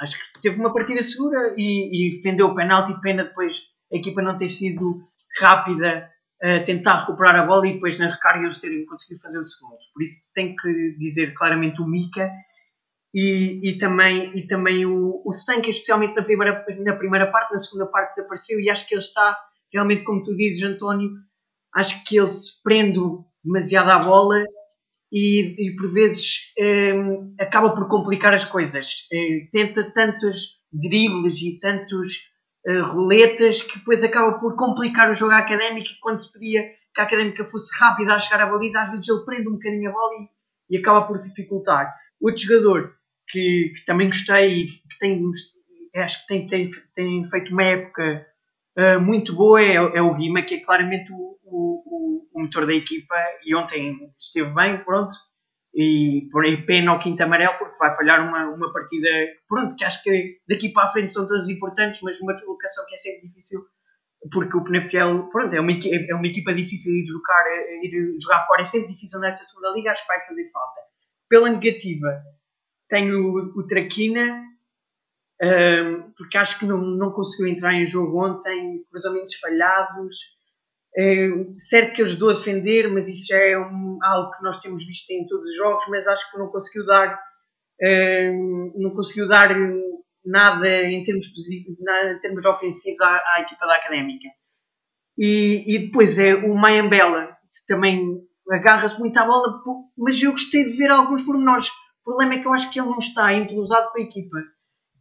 [0.00, 2.98] acho que teve uma partida segura e, e defendeu o penalti.
[3.02, 3.58] Pena depois
[3.92, 5.06] a equipa não ter sido
[5.38, 6.10] rápida
[6.42, 9.76] a tentar recuperar a bola e depois na recarga eles terem conseguido fazer o segundo.
[9.92, 12.32] Por isso tenho que dizer claramente o Mika
[13.18, 17.56] e, e, também, e também o, o Sanka, especialmente na primeira, na primeira parte, na
[17.56, 19.34] segunda parte desapareceu e acho que ele está,
[19.72, 21.08] realmente, como tu dizes, António,
[21.74, 23.00] acho que ele se prende
[23.42, 24.44] demasiado à bola
[25.10, 26.92] e, e por vezes eh,
[27.40, 29.06] acaba por complicar as coisas.
[29.10, 32.18] Eh, tenta tantos dribles e tantos
[32.66, 37.00] eh, roletas que depois acaba por complicar o jogo académico e quando se pedia que
[37.00, 39.92] a académica fosse rápida a chegar à baliza, às vezes ele prende um bocadinho a
[39.94, 40.12] bola
[40.68, 41.94] e, e acaba por dificultar.
[42.20, 42.95] Outro jogador
[43.28, 45.22] que, que também gostei e que tem,
[45.96, 48.26] acho que tem, tem, tem feito uma época
[48.78, 52.74] uh, muito boa é, é, o Guima, que é claramente o, o, o, motor da
[52.74, 55.14] equipa e ontem esteve bem, pronto.
[55.74, 59.08] e por aí pena ao quinto amarelo porque vai falhar uma, uma partida
[59.48, 62.94] pronto, que acho que daqui para a frente são todas importantes, mas uma deslocação que
[62.94, 63.60] é sempre difícil
[64.32, 67.44] porque o Penafiel pronto, é, uma, é uma equipa difícil de jogar,
[67.82, 70.80] ir jogar fora, é sempre difícil nesta segunda liga, acho que vai fazer falta.
[71.28, 72.22] Pela negativa,
[72.88, 74.42] tenho o, o Traquina,
[75.42, 80.16] um, porque acho que não, não conseguiu entrar em jogo ontem, cruzamentos falhados,
[80.96, 84.86] é, certo que ajudou a defender, mas isso já é um, algo que nós temos
[84.86, 87.18] visto em todos os jogos, mas acho que não conseguiu dar,
[88.76, 89.54] não conseguiu dar
[90.24, 94.28] nada em termos, em termos ofensivos à, à equipa da Académica.
[95.18, 99.62] E, e depois é o Mayambela, que também agarra-se muito à bola,
[99.96, 101.68] mas eu gostei de ver alguns pormenores.
[102.06, 104.36] O problema é que eu acho que ele não está entrosado com a equipa.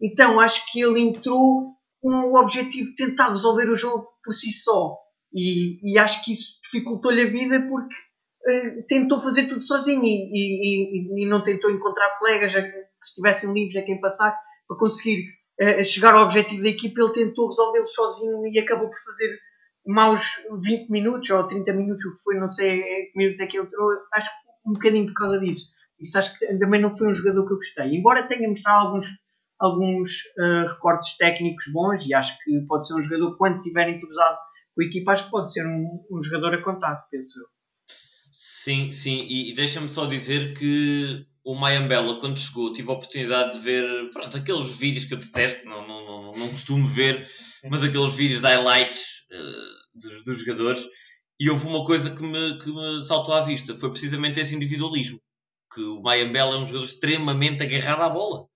[0.02, 4.52] Então acho que ele entrou com o objetivo de tentar resolver o jogo por si
[4.52, 4.98] só
[5.32, 10.08] e, e acho que isso dificultou-lhe a vida porque uh, tentou fazer tudo sozinho e,
[10.08, 14.36] e, e, não tentou encontrar colegas que estivessem livres a quem passar
[14.68, 15.30] para conseguir
[15.62, 17.02] uh, chegar ao objetivo da equipa.
[17.02, 19.40] Ele tentou resolvê-lo sozinho e acabou por fazer
[19.86, 20.24] maus
[20.64, 23.92] 20 minutos ou 30 minutos, o que foi, não sei que minutos é que entrou.
[24.14, 25.76] Acho que um bocadinho por causa disso.
[26.06, 27.96] Isso acho que também não foi um jogador que eu gostei.
[27.96, 29.08] Embora tenha mostrado alguns,
[29.60, 34.38] alguns uh, recortes técnicos bons e acho que pode ser um jogador quando estiver entrosado
[34.78, 37.46] o equipa acho que pode ser um, um jogador a contar, penso eu.
[38.32, 43.54] Sim, sim, e, e deixa-me só dizer que o Mayambela, quando chegou, tive a oportunidade
[43.54, 47.30] de ver pronto, aqueles vídeos que eu detesto, não, não, não, não costumo ver,
[47.70, 50.86] mas aqueles vídeos de highlights uh, dos, dos, jogadores,
[51.40, 55.20] e houve uma coisa que me, que me saltou à vista, foi precisamente esse individualismo,
[55.76, 58.48] que o Mayambela é um jogador extremamente agarrado à bola.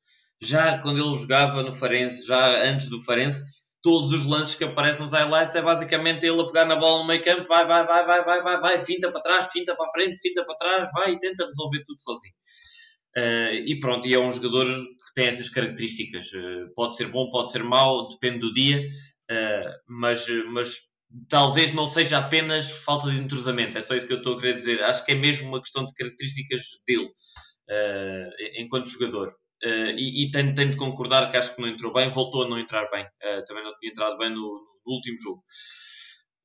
[0.42, 3.44] Já quando ele jogava no Farense, já antes do Farense,
[3.82, 7.08] todos os lances que aparecem nos highlights é basicamente ele a pegar na bola no
[7.08, 10.22] meio campo, vai, vai, vai, vai, vai, vai, vai, finta para trás, finta para frente,
[10.22, 12.34] finta para trás, vai e tenta resolver tudo sozinho.
[13.18, 16.32] Uh, e pronto, e é um jogador que tem essas características.
[16.32, 20.89] Uh, pode ser bom, pode ser mau, depende do dia, uh, mas, mas
[21.28, 23.78] talvez não seja apenas falta de entrosamento.
[23.78, 24.84] É só isso que eu estou a querer dizer.
[24.84, 27.10] Acho que é mesmo uma questão de características dele
[28.58, 29.34] enquanto jogador.
[29.64, 32.48] Uh, e, e tenho, tenho, de concordar que acho que não entrou bem, voltou a
[32.48, 33.04] não entrar bem.
[33.04, 34.36] Uh, também não tinha entrado bem no,
[34.86, 35.44] no último jogo.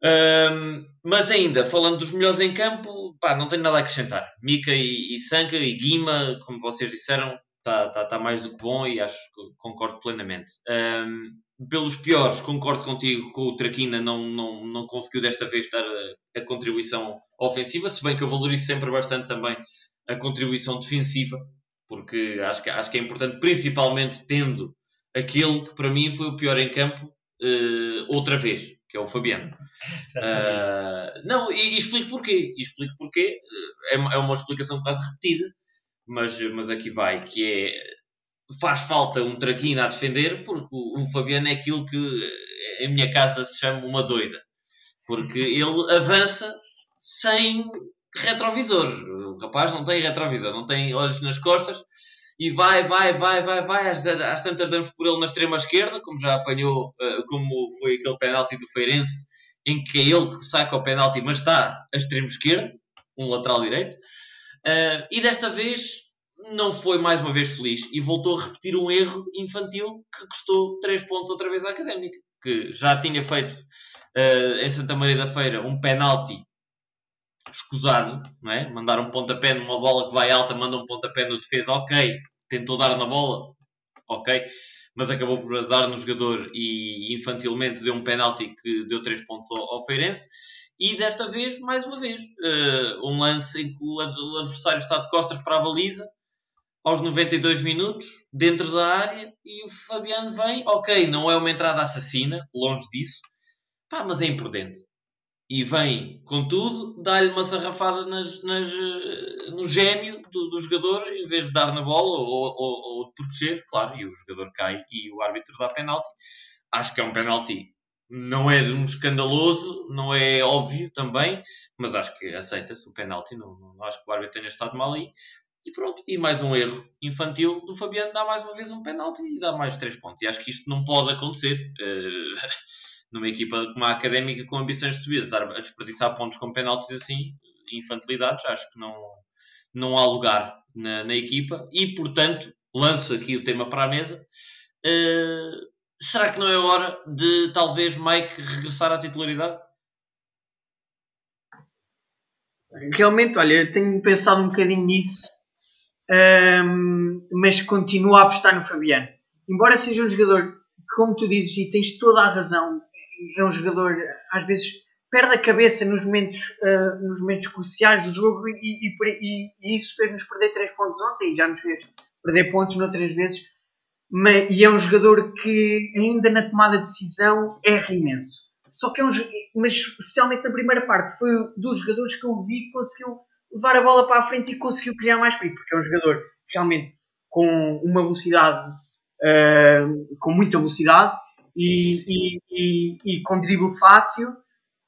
[0.04, 4.30] Um, mas ainda, falando dos melhores em campo, pá, não tenho nada a acrescentar.
[4.42, 8.62] Mika e, e Sanka e Guima, como vocês disseram, está tá, tá mais do que
[8.62, 10.52] bom e acho que concordo plenamente.
[10.68, 11.32] Um,
[11.68, 16.40] pelos piores, concordo contigo que o Traquina não, não, não conseguiu desta vez dar a,
[16.40, 19.56] a contribuição ofensiva, se bem que eu valorizo sempre bastante também
[20.08, 21.38] a contribuição defensiva
[21.88, 24.74] porque acho que, acho que é importante, principalmente tendo
[25.14, 29.06] aquele que para mim foi o pior em campo uh, outra vez, que é o
[29.06, 29.56] Fabiano.
[30.16, 32.54] Uh, não, e, e, explico porquê.
[32.56, 33.38] E explico porquê.
[33.92, 35.52] Eh, é, é uma explicação quase repetida,
[36.06, 37.94] mas, mas aqui vai, que é
[38.60, 41.96] faz falta um traquino a defender, porque o, o Fabiano é aquilo que
[42.80, 44.40] em minha casa se chama uma doida.
[45.06, 46.54] Porque ele avança
[46.98, 47.64] sem
[48.16, 48.86] retrovisor.
[48.86, 51.82] O rapaz não tem retrovisor, não tem olhos nas costas
[52.38, 53.90] e vai, vai, vai, vai, vai.
[53.90, 57.94] Às, às tantas damos por ele na extrema esquerda, como já apanhou, uh, como foi
[57.94, 59.26] aquele penalti do Feirense,
[59.66, 62.70] em que é ele que saca o penalti, mas está a extremo esquerdo,
[63.16, 63.96] um lateral direito.
[64.66, 66.04] Uh, e desta vez
[66.52, 70.78] não foi mais uma vez feliz e voltou a repetir um erro infantil que custou
[70.80, 75.26] 3 pontos outra vez à Académica, que já tinha feito uh, em Santa Maria da
[75.26, 76.42] Feira um penalti
[77.50, 78.68] escusado, não é?
[78.70, 82.18] Mandar um pontapé numa bola que vai alta, manda um pontapé no defesa, ok.
[82.48, 83.54] Tentou dar na bola,
[84.08, 84.44] ok.
[84.94, 89.50] Mas acabou por dar no jogador e infantilmente deu um penalti que deu 3 pontos
[89.50, 90.28] ao, ao Feirense.
[90.78, 95.08] E desta vez, mais uma vez, uh, um lance em que o adversário está de
[95.08, 96.08] costas para a baliza,
[96.84, 101.80] aos 92 minutos, dentro da área, e o Fabiano vem, ok, não é uma entrada
[101.80, 103.20] assassina, longe disso,
[103.88, 104.80] pá, mas é imprudente
[105.48, 111.26] e vem, contudo, dá-lhe uma sarrafada nas, nas, eh, no gêmeo do, do, jogador, em
[111.26, 114.82] vez de dar na bola ou, ou, ou, de proteger, claro, e o jogador cai
[114.90, 116.08] e o árbitro dá penalti.
[116.72, 117.73] Acho que é um penalti,
[118.16, 121.42] não é um escandaloso, não é óbvio também,
[121.76, 124.94] mas acho que aceita-se o penalti, não, não, acho que o árbitro tenha estado mal
[124.94, 125.08] aí.
[125.66, 129.22] E pronto, e mais um erro infantil do Fabiano, dá mais uma vez um penalti
[129.22, 130.22] e dá mais três pontos.
[130.22, 131.72] E acho que isto não pode acontecer.
[131.80, 132.38] Uh,
[133.10, 137.32] numa equipa como a académica com ambições de subida, a desperdiçar pontos com penaltis assim,
[137.72, 138.94] infantilidades, acho que não,
[139.72, 144.24] não há lugar na, na equipa e, portanto, lanço aqui o tema para a mesa.
[144.84, 145.73] Uh,
[146.04, 149.58] será que não é hora de talvez Mike regressar à titularidade?
[152.92, 155.28] Realmente, olha, tenho pensado um bocadinho nisso
[156.10, 159.08] um, mas continuo a apostar no Fabiano.
[159.48, 160.54] Embora seja um jogador,
[160.96, 162.80] como tu dizes, e tens toda a razão,
[163.38, 163.96] é um jogador,
[164.32, 164.66] às vezes,
[165.10, 169.76] perde a cabeça nos momentos, uh, nos momentos cruciais do jogo e, e, e, e
[169.76, 171.86] isso fez-nos perder 3 pontos ontem e já nos fez
[172.22, 173.53] perder pontos noutras vezes.
[174.16, 178.44] Mas, e é um jogador que, ainda na tomada de decisão, erra imenso.
[178.70, 179.10] Só que é um
[179.56, 183.18] mas especialmente na primeira parte, foi dos jogadores que eu vi que conseguiu
[183.52, 186.22] levar a bola para a frente e conseguiu criar mais perigo, porque é um jogador
[186.52, 186.92] realmente
[187.28, 191.16] com uma velocidade, uh, com muita velocidade
[191.56, 194.28] e, e, e, e, com drible fácil,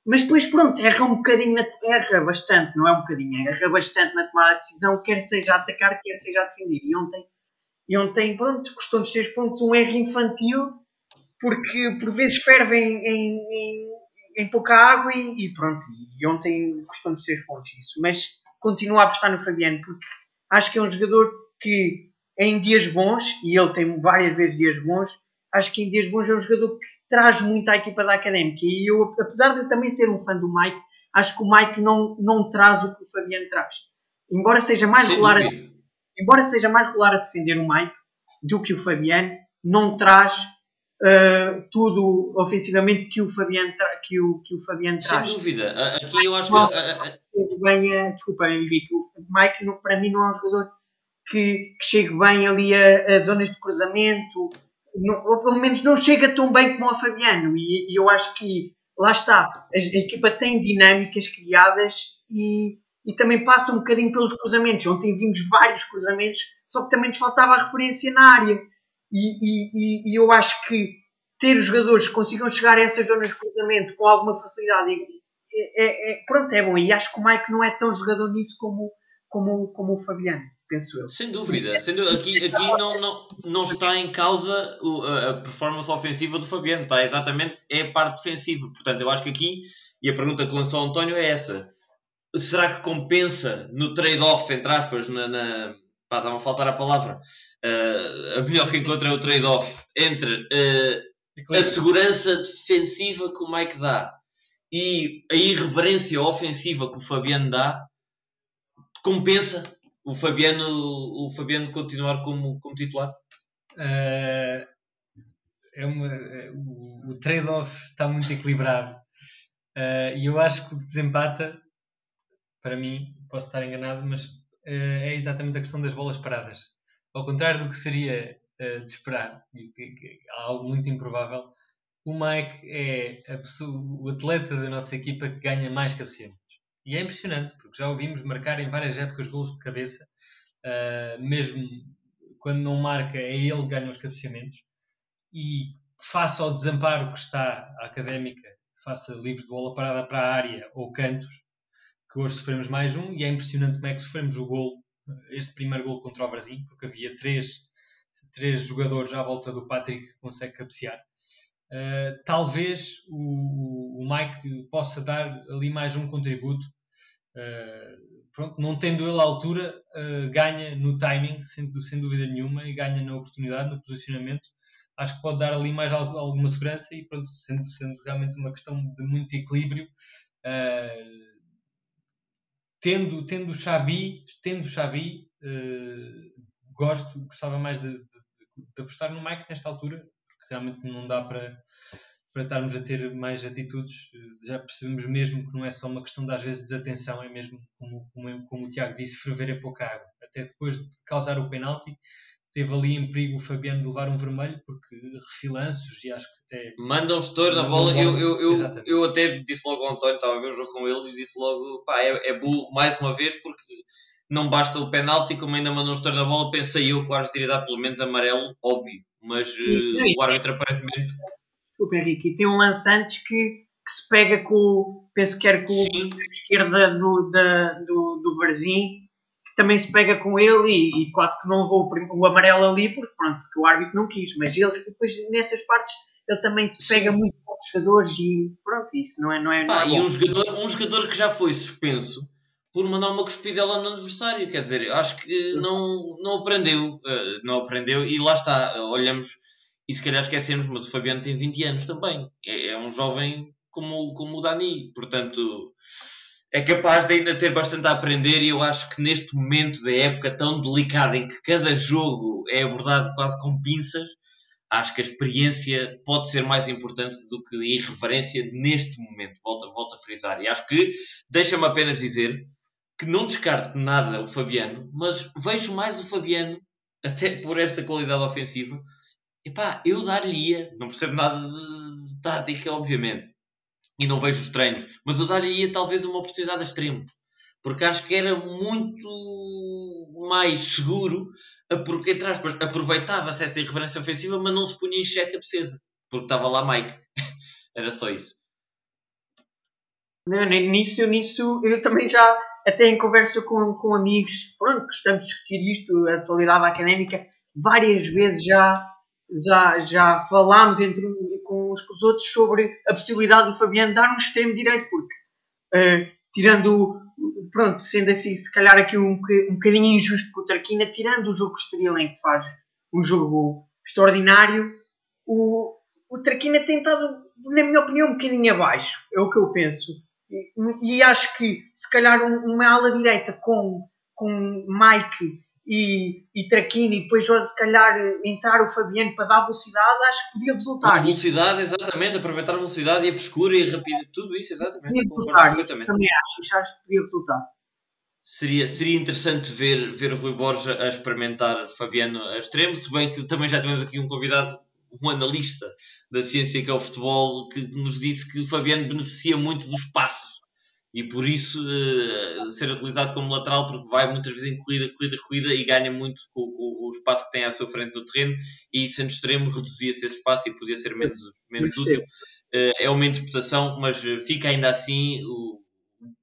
[0.07, 4.15] mas depois pronto, erra um bocadinho, na, erra bastante, não é um bocadinho, erra bastante
[4.15, 6.81] na tomada de decisão, quer seja a atacar, quer seja a defender.
[6.85, 7.25] E ontem,
[7.89, 10.73] e ontem pronto, custou-nos 3 pontos, um erro infantil,
[11.41, 13.89] porque por vezes ferve em, em,
[14.39, 15.85] em, pouca água e, e, pronto.
[16.19, 18.01] E ontem custou-nos 3 pontos isso.
[18.01, 18.27] Mas
[18.59, 20.05] continuo a apostar no Fabiano, porque
[20.51, 24.85] acho que é um jogador que em dias bons, e ele tem várias vezes dias
[24.85, 25.11] bons,
[25.55, 28.61] acho que em dias bons é um jogador que traz muito à equipa da Académica.
[28.63, 30.81] E eu, apesar de eu também ser um fã do Mike,
[31.15, 33.77] acho que o Mike não, não traz o que o Fabiano traz.
[34.31, 35.41] Embora seja mais regular
[36.19, 37.95] embora seja mais regular a defender o Mike
[38.43, 39.33] do que o Fabiano,
[39.65, 40.37] não traz
[41.03, 43.73] uh, tudo ofensivamente que o Fabiano,
[44.07, 45.29] que o, que o Fabiano traz.
[45.29, 45.71] Sem dúvida.
[45.97, 47.27] Aqui eu acho que.
[47.61, 48.95] Bem, desculpa, Henrique.
[48.95, 50.71] O Mike, para mim, não é um jogador
[51.29, 54.51] que, que chegue bem ali a, a zonas de cruzamento,
[54.95, 57.57] não, ou pelo menos não chega tão bem como o Fabiano.
[57.57, 63.15] E, e eu acho que lá está, a, a, equipa tem dinâmicas criadas e, e
[63.15, 64.87] também passa um bocadinho pelos cruzamentos.
[64.87, 68.61] Ontem vimos vários cruzamentos, só que também nos faltava a referência na área.
[69.13, 70.91] E, e, e eu acho que
[71.39, 74.91] ter os jogadores que consigam chegar a essas zonas de cruzamento com alguma facilidade
[75.55, 76.77] é, é, é, pronto, é bom.
[76.77, 78.91] E acho que o Mike não é tão jogador nisso como,
[79.29, 81.09] como, como o Fabiano penso eu.
[81.09, 82.17] Sem dúvida, sem dúvida.
[82.17, 84.79] Aqui, aqui não, não, não está em causa
[85.31, 88.67] a performance ofensiva do Fabiano, está exatamente é a parte defensiva.
[88.73, 89.63] Portanto, eu acho que aqui,
[90.03, 91.73] e a pergunta que lançou o António é essa:
[92.39, 95.29] será que compensa no trade-off, entre aspas, na.
[95.29, 95.75] na
[96.09, 97.21] pá, estava a faltar a palavra.
[97.65, 103.51] Uh, a melhor que encontra é o trade-off entre uh, a segurança defensiva que o
[103.51, 104.15] Mike dá
[104.73, 107.87] e a irreverência ofensiva que o Fabiano dá
[109.03, 109.73] compensa
[110.05, 113.13] o Fabiano, o Fabiano continuar como, como titular?
[113.73, 114.65] Uh,
[115.75, 116.09] é uma,
[116.55, 118.97] o, o trade-off está muito equilibrado
[120.17, 121.61] e eu acho que o que desempata,
[122.67, 124.33] para mim, posso estar enganado, mas uh,
[124.67, 126.73] é exatamente a questão das bolas paradas.
[127.15, 131.53] Ao contrário do que seria de esperar, e que, que, algo muito improvável,
[132.05, 136.41] o Mike é pessoa, o atleta da nossa equipa que ganha mais cabeceamento.
[136.85, 140.09] E é impressionante, porque já ouvimos marcar em várias épocas gols de cabeça,
[140.65, 141.69] uh, mesmo
[142.39, 144.59] quando não marca, é ele que ganha os cabeceamentos.
[145.33, 145.77] E
[146.11, 148.49] face ao desamparo que está a académica,
[148.83, 151.46] faça livre de bola parada para a área ou cantos,
[152.17, 154.83] que hoje sofremos mais um, e é impressionante como é que sofremos o gol,
[155.29, 157.61] este primeiro gol contra o Brasil, porque havia três,
[158.33, 160.99] três jogadores à volta do Patrick que consegue cabecear.
[161.71, 166.65] Uh, talvez o, o Mike possa dar ali mais um contributo
[167.37, 172.65] Uh, pronto, não tendo ele a altura, uh, ganha no timing, sem, sem, dúvida nenhuma,
[172.65, 174.49] e ganha na oportunidade, no posicionamento.
[174.97, 178.83] Acho que pode dar ali mais alguma segurança e, pronto, sendo, sendo realmente uma questão
[178.95, 179.87] de muito equilíbrio,
[182.87, 185.29] tendo, tendo o Xabi, tendo o Xabi
[186.73, 191.21] gosto, gostava mais de, de, de apostar no Mike nesta altura, porque realmente não dá
[191.25, 191.61] para
[192.33, 194.11] para estarmos a ter mais atitudes.
[194.45, 197.59] Já percebemos mesmo que não é só uma questão de às vezes desatenção, é mesmo
[197.79, 200.07] como, como, como o Tiago disse, ferver a pouca água.
[200.23, 201.97] Até depois de causar o penalti,
[202.53, 206.57] teve ali em perigo o Fabiano de levar um vermelho, porque refilanços e acho que
[206.57, 206.75] até.
[206.79, 207.93] Manda um estouro na bola.
[207.93, 208.05] bola.
[208.05, 210.89] Eu, eu, eu, eu, até disse logo ao António, estava a ver o jogo com
[210.89, 213.63] ele e disse logo, pá, é, é burro mais uma vez, porque
[214.31, 217.15] não basta o penalti, como ainda mandou um estouro na bola, pensei eu que o
[217.15, 219.01] árbitro iria dar pelo menos amarelo, óbvio.
[219.23, 221.13] Mas uh, o árbitro aparentemente
[221.77, 222.31] Desculpa, Henrique.
[222.31, 226.11] E tem um lance antes que, que se pega com, penso que era com Sim.
[226.13, 229.06] a esquerda do, da, do, do Varzim,
[229.57, 232.95] também se pega com ele e, e quase que não levou o, o, amarelo ali,
[232.95, 234.37] porque pronto, porque o árbitro não quis.
[234.37, 235.95] Mas ele, depois, nessas partes,
[236.29, 237.17] ele também se pega Sim.
[237.17, 239.43] muito com os jogadores e pronto, isso não é.
[239.43, 242.21] Não é, Pá, não é e um jogador, um jogador que já foi suspenso
[242.73, 244.51] por mandar uma cuspidela no adversário.
[244.51, 247.01] Quer dizer, acho que não, não aprendeu.
[247.07, 248.75] Eh, não aprendeu e lá está.
[248.85, 249.39] Olhamos
[249.89, 252.29] e se calhar esquecemos, mas o Fabiano tem 20 anos também.
[252.45, 254.93] É, é um jovem como, como o Dani.
[254.95, 255.73] Portanto,
[256.53, 259.93] é capaz de ainda ter bastante a aprender e eu acho que neste momento da
[259.93, 264.07] época tão delicada em que cada jogo é abordado quase com pinças,
[264.71, 269.39] acho que a experiência pode ser mais importante do que a irreverência neste momento.
[269.45, 270.41] Volto, volto a frisar.
[270.41, 270.93] E acho que
[271.31, 272.47] deixa-me apenas dizer
[272.99, 276.59] que não descarto nada o Fabiano, mas vejo mais o Fabiano,
[277.05, 278.81] até por esta qualidade ofensiva.
[279.45, 283.27] E pá, eu dar-lhe-ia, não percebo nada de tática, obviamente,
[283.99, 287.05] e não vejo os treinos, mas eu dar-lhe-ia talvez uma oportunidade a extremo,
[287.63, 289.09] porque acho que era muito
[290.29, 291.29] mais seguro
[291.85, 295.81] porque, entre aspas, aproveitava-se essa irreverência ofensiva, mas não se punha em xeque a defesa,
[296.09, 296.95] porque estava lá Mike.
[297.77, 298.35] Era só isso.
[300.29, 305.73] Nisso, nisso, eu também já, até em conversa com, com amigos, pronto, estamos a discutir
[305.73, 308.75] isto, a atualidade académica, várias vezes já,
[309.47, 311.05] já, já falámos entre,
[311.77, 315.15] uns com os outros sobre a possibilidade do Fabiano dar um extremo direito, porque,
[315.75, 317.01] uh, tirando
[317.53, 319.13] pronto, sendo assim, se calhar aqui um,
[319.51, 322.45] um bocadinho injusto com o Tarquina, tirando o jogo exterior em que faz
[322.93, 324.71] um jogo extraordinário,
[325.27, 325.75] o,
[326.11, 328.99] o Tarquina tem estado, na minha opinião, um bocadinho abaixo.
[329.15, 329.93] É o que eu penso.
[330.31, 336.99] E, e acho que, se calhar, uma ala direita com, com Mike e, e Traquini
[336.99, 340.95] e depois se calhar entrar o Fabiano para dar velocidade, acho que podia resultar.
[340.95, 344.87] A velocidade, exatamente, aproveitar a velocidade e a frescura e a rapidez, tudo isso, exatamente.
[344.87, 347.47] Podia resultar, isso também acho, acho que podia resultar.
[348.23, 353.13] Seria, seria interessante ver, ver o Rui Borja a experimentar Fabiano a extremo, se bem
[353.13, 354.59] que também já tivemos aqui um convidado,
[355.03, 355.67] um analista
[356.11, 360.36] da ciência que é o futebol, que nos disse que Fabiano beneficia muito do espaço
[360.95, 365.17] e por isso uh, ser utilizado como lateral porque vai muitas vezes em corrida, corrida,
[365.27, 368.35] corrida e ganha muito com, o espaço que tem à sua frente no terreno
[368.73, 371.19] e sendo extremo reduzia-se esse espaço e podia ser menos,
[371.51, 372.01] menos útil.
[372.01, 375.61] Uh, é uma interpretação, mas fica ainda assim o,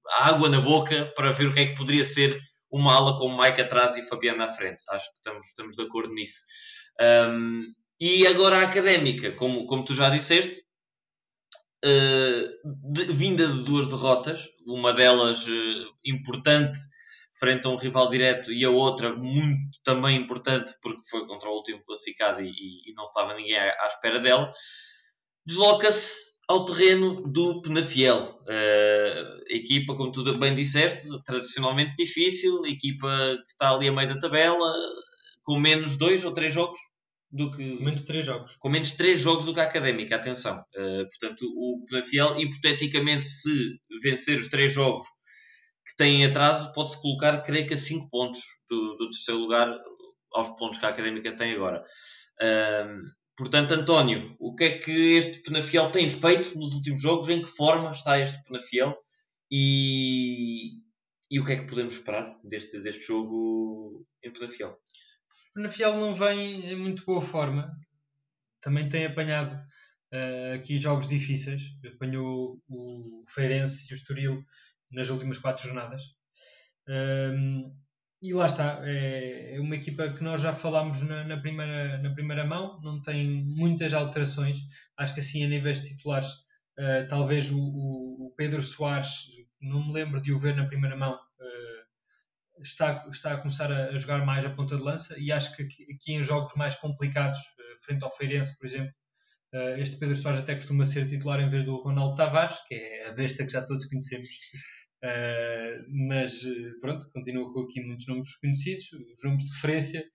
[0.09, 2.39] a água na boca para ver o que é que poderia ser
[2.71, 4.83] uma ala com Mike atrás e Fabiano à frente.
[4.89, 6.39] Acho que estamos, estamos de acordo nisso.
[6.99, 7.63] Um,
[8.01, 10.63] e agora a académica, como, como tu já disseste,
[11.83, 16.77] uh, de, vinda de duas derrotas, uma delas uh, importante
[17.35, 21.53] frente a um rival direto e a outra muito também importante porque foi contra o
[21.53, 24.53] último classificado e, e, e não estava ninguém à, à espera dela,
[25.45, 28.21] desloca-se ao terreno do Penafiel.
[28.43, 33.07] Uh, equipa, como tu bem disseste, tradicionalmente difícil, equipa
[33.37, 34.73] que está ali a meio da tabela,
[35.43, 36.77] com menos dois ou três jogos
[37.33, 37.77] do que.
[37.77, 38.55] Com menos de 3 jogos.
[38.57, 40.63] Com menos de 3 jogos do que a académica, atenção.
[40.75, 45.07] Uh, portanto, o Penafiel, hipoteticamente, se vencer os 3 jogos
[45.85, 49.67] que têm atraso, pode-se colocar, creio que a 5 pontos do, do, terceiro lugar,
[50.31, 51.83] aos pontos que a académica tem agora.
[52.39, 53.01] Uh,
[53.35, 57.29] portanto, António, o que é que este Penafiel tem feito nos últimos jogos?
[57.29, 58.95] Em que forma está este Penafiel?
[59.51, 60.79] E,
[61.29, 64.77] e o que é que podemos esperar deste, deste jogo em Penafiel?
[65.53, 67.71] O Penafiel não vem em muito boa forma.
[68.59, 69.53] Também tem apanhado
[70.11, 71.61] uh, aqui jogos difíceis.
[71.95, 74.43] Apanhou o Feirense e o Estoril
[74.91, 76.01] nas últimas quatro jornadas.
[76.89, 77.71] Um,
[78.19, 82.09] e lá está, é, é, uma equipa que nós já falámos na, na, primeira, na
[82.15, 84.57] primeira mão, não tem muitas alterações.
[84.97, 86.31] Acho que assim, a níveis de titulares,
[86.79, 89.27] uh, talvez o, o, Pedro Soares,
[89.61, 91.19] não me lembro de o ver na primeira mão,
[92.67, 95.63] está, está a começar a, a, jogar mais a ponta de lança e acho que
[95.63, 98.91] aqui, aqui em jogos mais complicados, uh, frente ao Feirense, por exemplo,
[99.53, 103.07] uh, este Pedro Soares até costuma ser titular em vez do Ronaldo Tavares, que é
[103.07, 104.27] a besta que já todos conhecemos.
[105.03, 106.33] Uh, mas
[106.81, 110.05] pronto, continua com aqui muitos nomes conhecidos, os nomes de referência.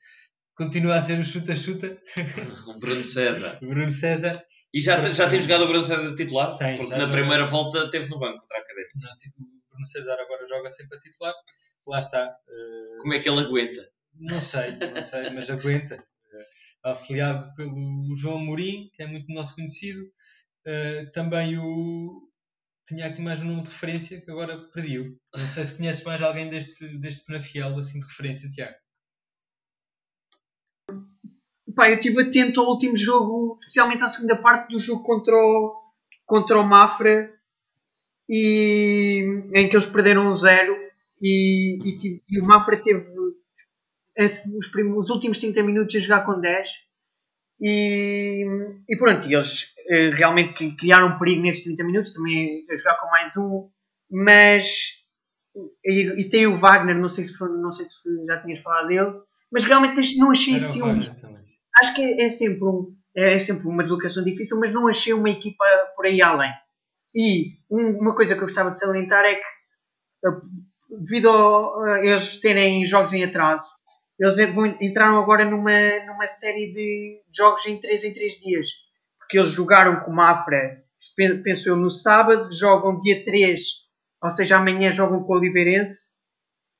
[0.54, 1.98] Continua a ser o chuta-chuta.
[2.66, 3.58] O Bruno César.
[3.60, 4.44] Bruno César.
[4.74, 6.56] E já, já tem jogado o Bruno César titular?
[6.56, 8.92] Tem, porque na primeira volta teve no banco contra a Académica.
[8.96, 11.34] Não, o Bruno César agora joga sempre a titular
[11.88, 12.36] lá está.
[12.46, 13.88] Uh, Como é que ele aguenta?
[14.14, 16.04] Não sei, não sei, mas aguenta.
[16.82, 20.02] Auxiliado pelo João Mourinho, que é muito nosso conhecido.
[20.66, 22.28] Uh, também o.
[22.86, 25.18] Tinha aqui mais um nome de referência que agora perdi-o.
[25.34, 28.76] Não sei se conheces mais alguém deste, deste Penafiel, assim, de referência, Tiago.
[31.74, 35.92] Pá, eu estive atento ao último jogo, especialmente à segunda parte do jogo contra o,
[36.24, 37.30] contra o Mafra,
[38.28, 39.22] e,
[39.54, 40.87] em que eles perderam um zero
[41.20, 43.04] e, e, e o Mafra teve
[44.16, 46.68] esse, os, primos, os, últimos 30 minutos a jogar com 10
[47.60, 48.44] e,
[48.88, 53.36] e pronto, eles eh, realmente criaram perigo nestes 30 minutos, também a jogar com mais
[53.36, 53.68] um,
[54.10, 54.98] mas
[55.84, 58.88] e, e tem o Wagner, não sei se, foi, não sei se já tinhas falado
[58.88, 59.12] dele,
[59.50, 61.00] mas realmente não achei assim um,
[61.80, 65.30] acho que é, é, sempre um, é sempre uma deslocação difícil, mas não achei uma
[65.30, 65.64] equipa
[65.96, 66.52] por aí além.
[67.14, 69.58] E um, uma coisa que eu gostava de salientar é que
[70.88, 73.66] devido a eles terem jogos em atraso,
[74.18, 78.68] eles vão, entraram agora numa, numa série de jogos em 3 em 3 dias.
[79.18, 80.82] Porque eles jogaram com o Mafra,
[81.44, 83.60] penso eu, no sábado, jogam dia 3,
[84.22, 86.16] ou seja, amanhã jogam com o Oliveirense,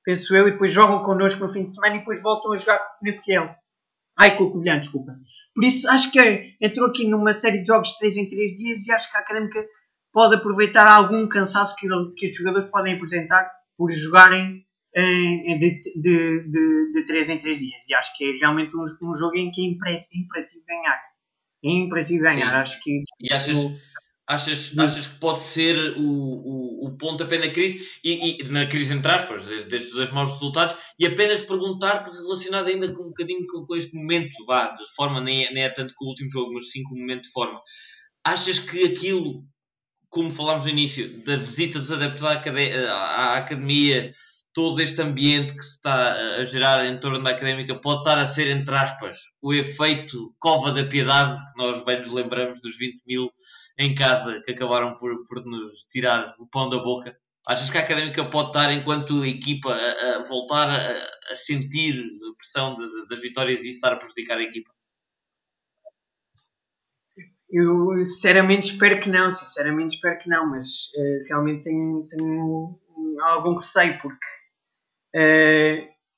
[0.05, 2.79] penso eu, e depois jogam connosco no fim de semana e depois voltam a jogar
[2.79, 3.55] com o Penafiel.
[4.19, 5.13] Ai, com o Covilhã, desculpa.
[5.55, 8.57] Por isso, acho que é, entrou aqui numa série de jogos de 3 em 3
[8.57, 9.65] dias e acho que a Académica
[10.13, 11.87] pode aproveitar algum cansaço que,
[12.17, 17.89] que os jogadores podem apresentar por jogarem de, de, de, de 3 em 3 dias.
[17.89, 21.01] E acho que é realmente um, um jogo em que é imperativo ganhar.
[21.65, 22.51] É imperativo ganhar.
[22.51, 22.57] Sim.
[22.57, 22.99] Acho que.
[23.21, 23.57] E achas,
[24.27, 28.93] achas, achas que pode ser o, o, o pontapé na crise, e, e na crise
[28.93, 33.65] entre aspas, destes dois maus resultados, e apenas perguntar-te relacionado ainda com um bocadinho com,
[33.65, 36.53] com este momento, vá, de forma, nem é, nem é tanto com o último jogo,
[36.53, 37.61] mas sim com o momento de forma.
[38.25, 39.45] Achas que aquilo,
[40.09, 44.13] como falámos no início, da visita dos adeptos à, à academia
[44.59, 48.27] todo este ambiente que se está a gerar em torno da académica pode estar a
[48.27, 53.03] ser, entre aspas, o efeito cova da piedade, que nós bem nos lembramos dos 20
[53.07, 53.31] mil
[53.79, 57.17] em casa que acabaram por, por nos tirar o pão da boca?
[57.47, 62.37] Achas que a académica pode estar, enquanto equipa, a, a voltar a, a, sentir a
[62.37, 62.75] pressão
[63.09, 64.71] das vitórias e estar a prejudicar a equipa?
[67.51, 72.79] Eu sinceramente espero que não, sinceramente espero que não, mas uh, realmente tenho, tenho
[73.23, 74.27] algum sei, porque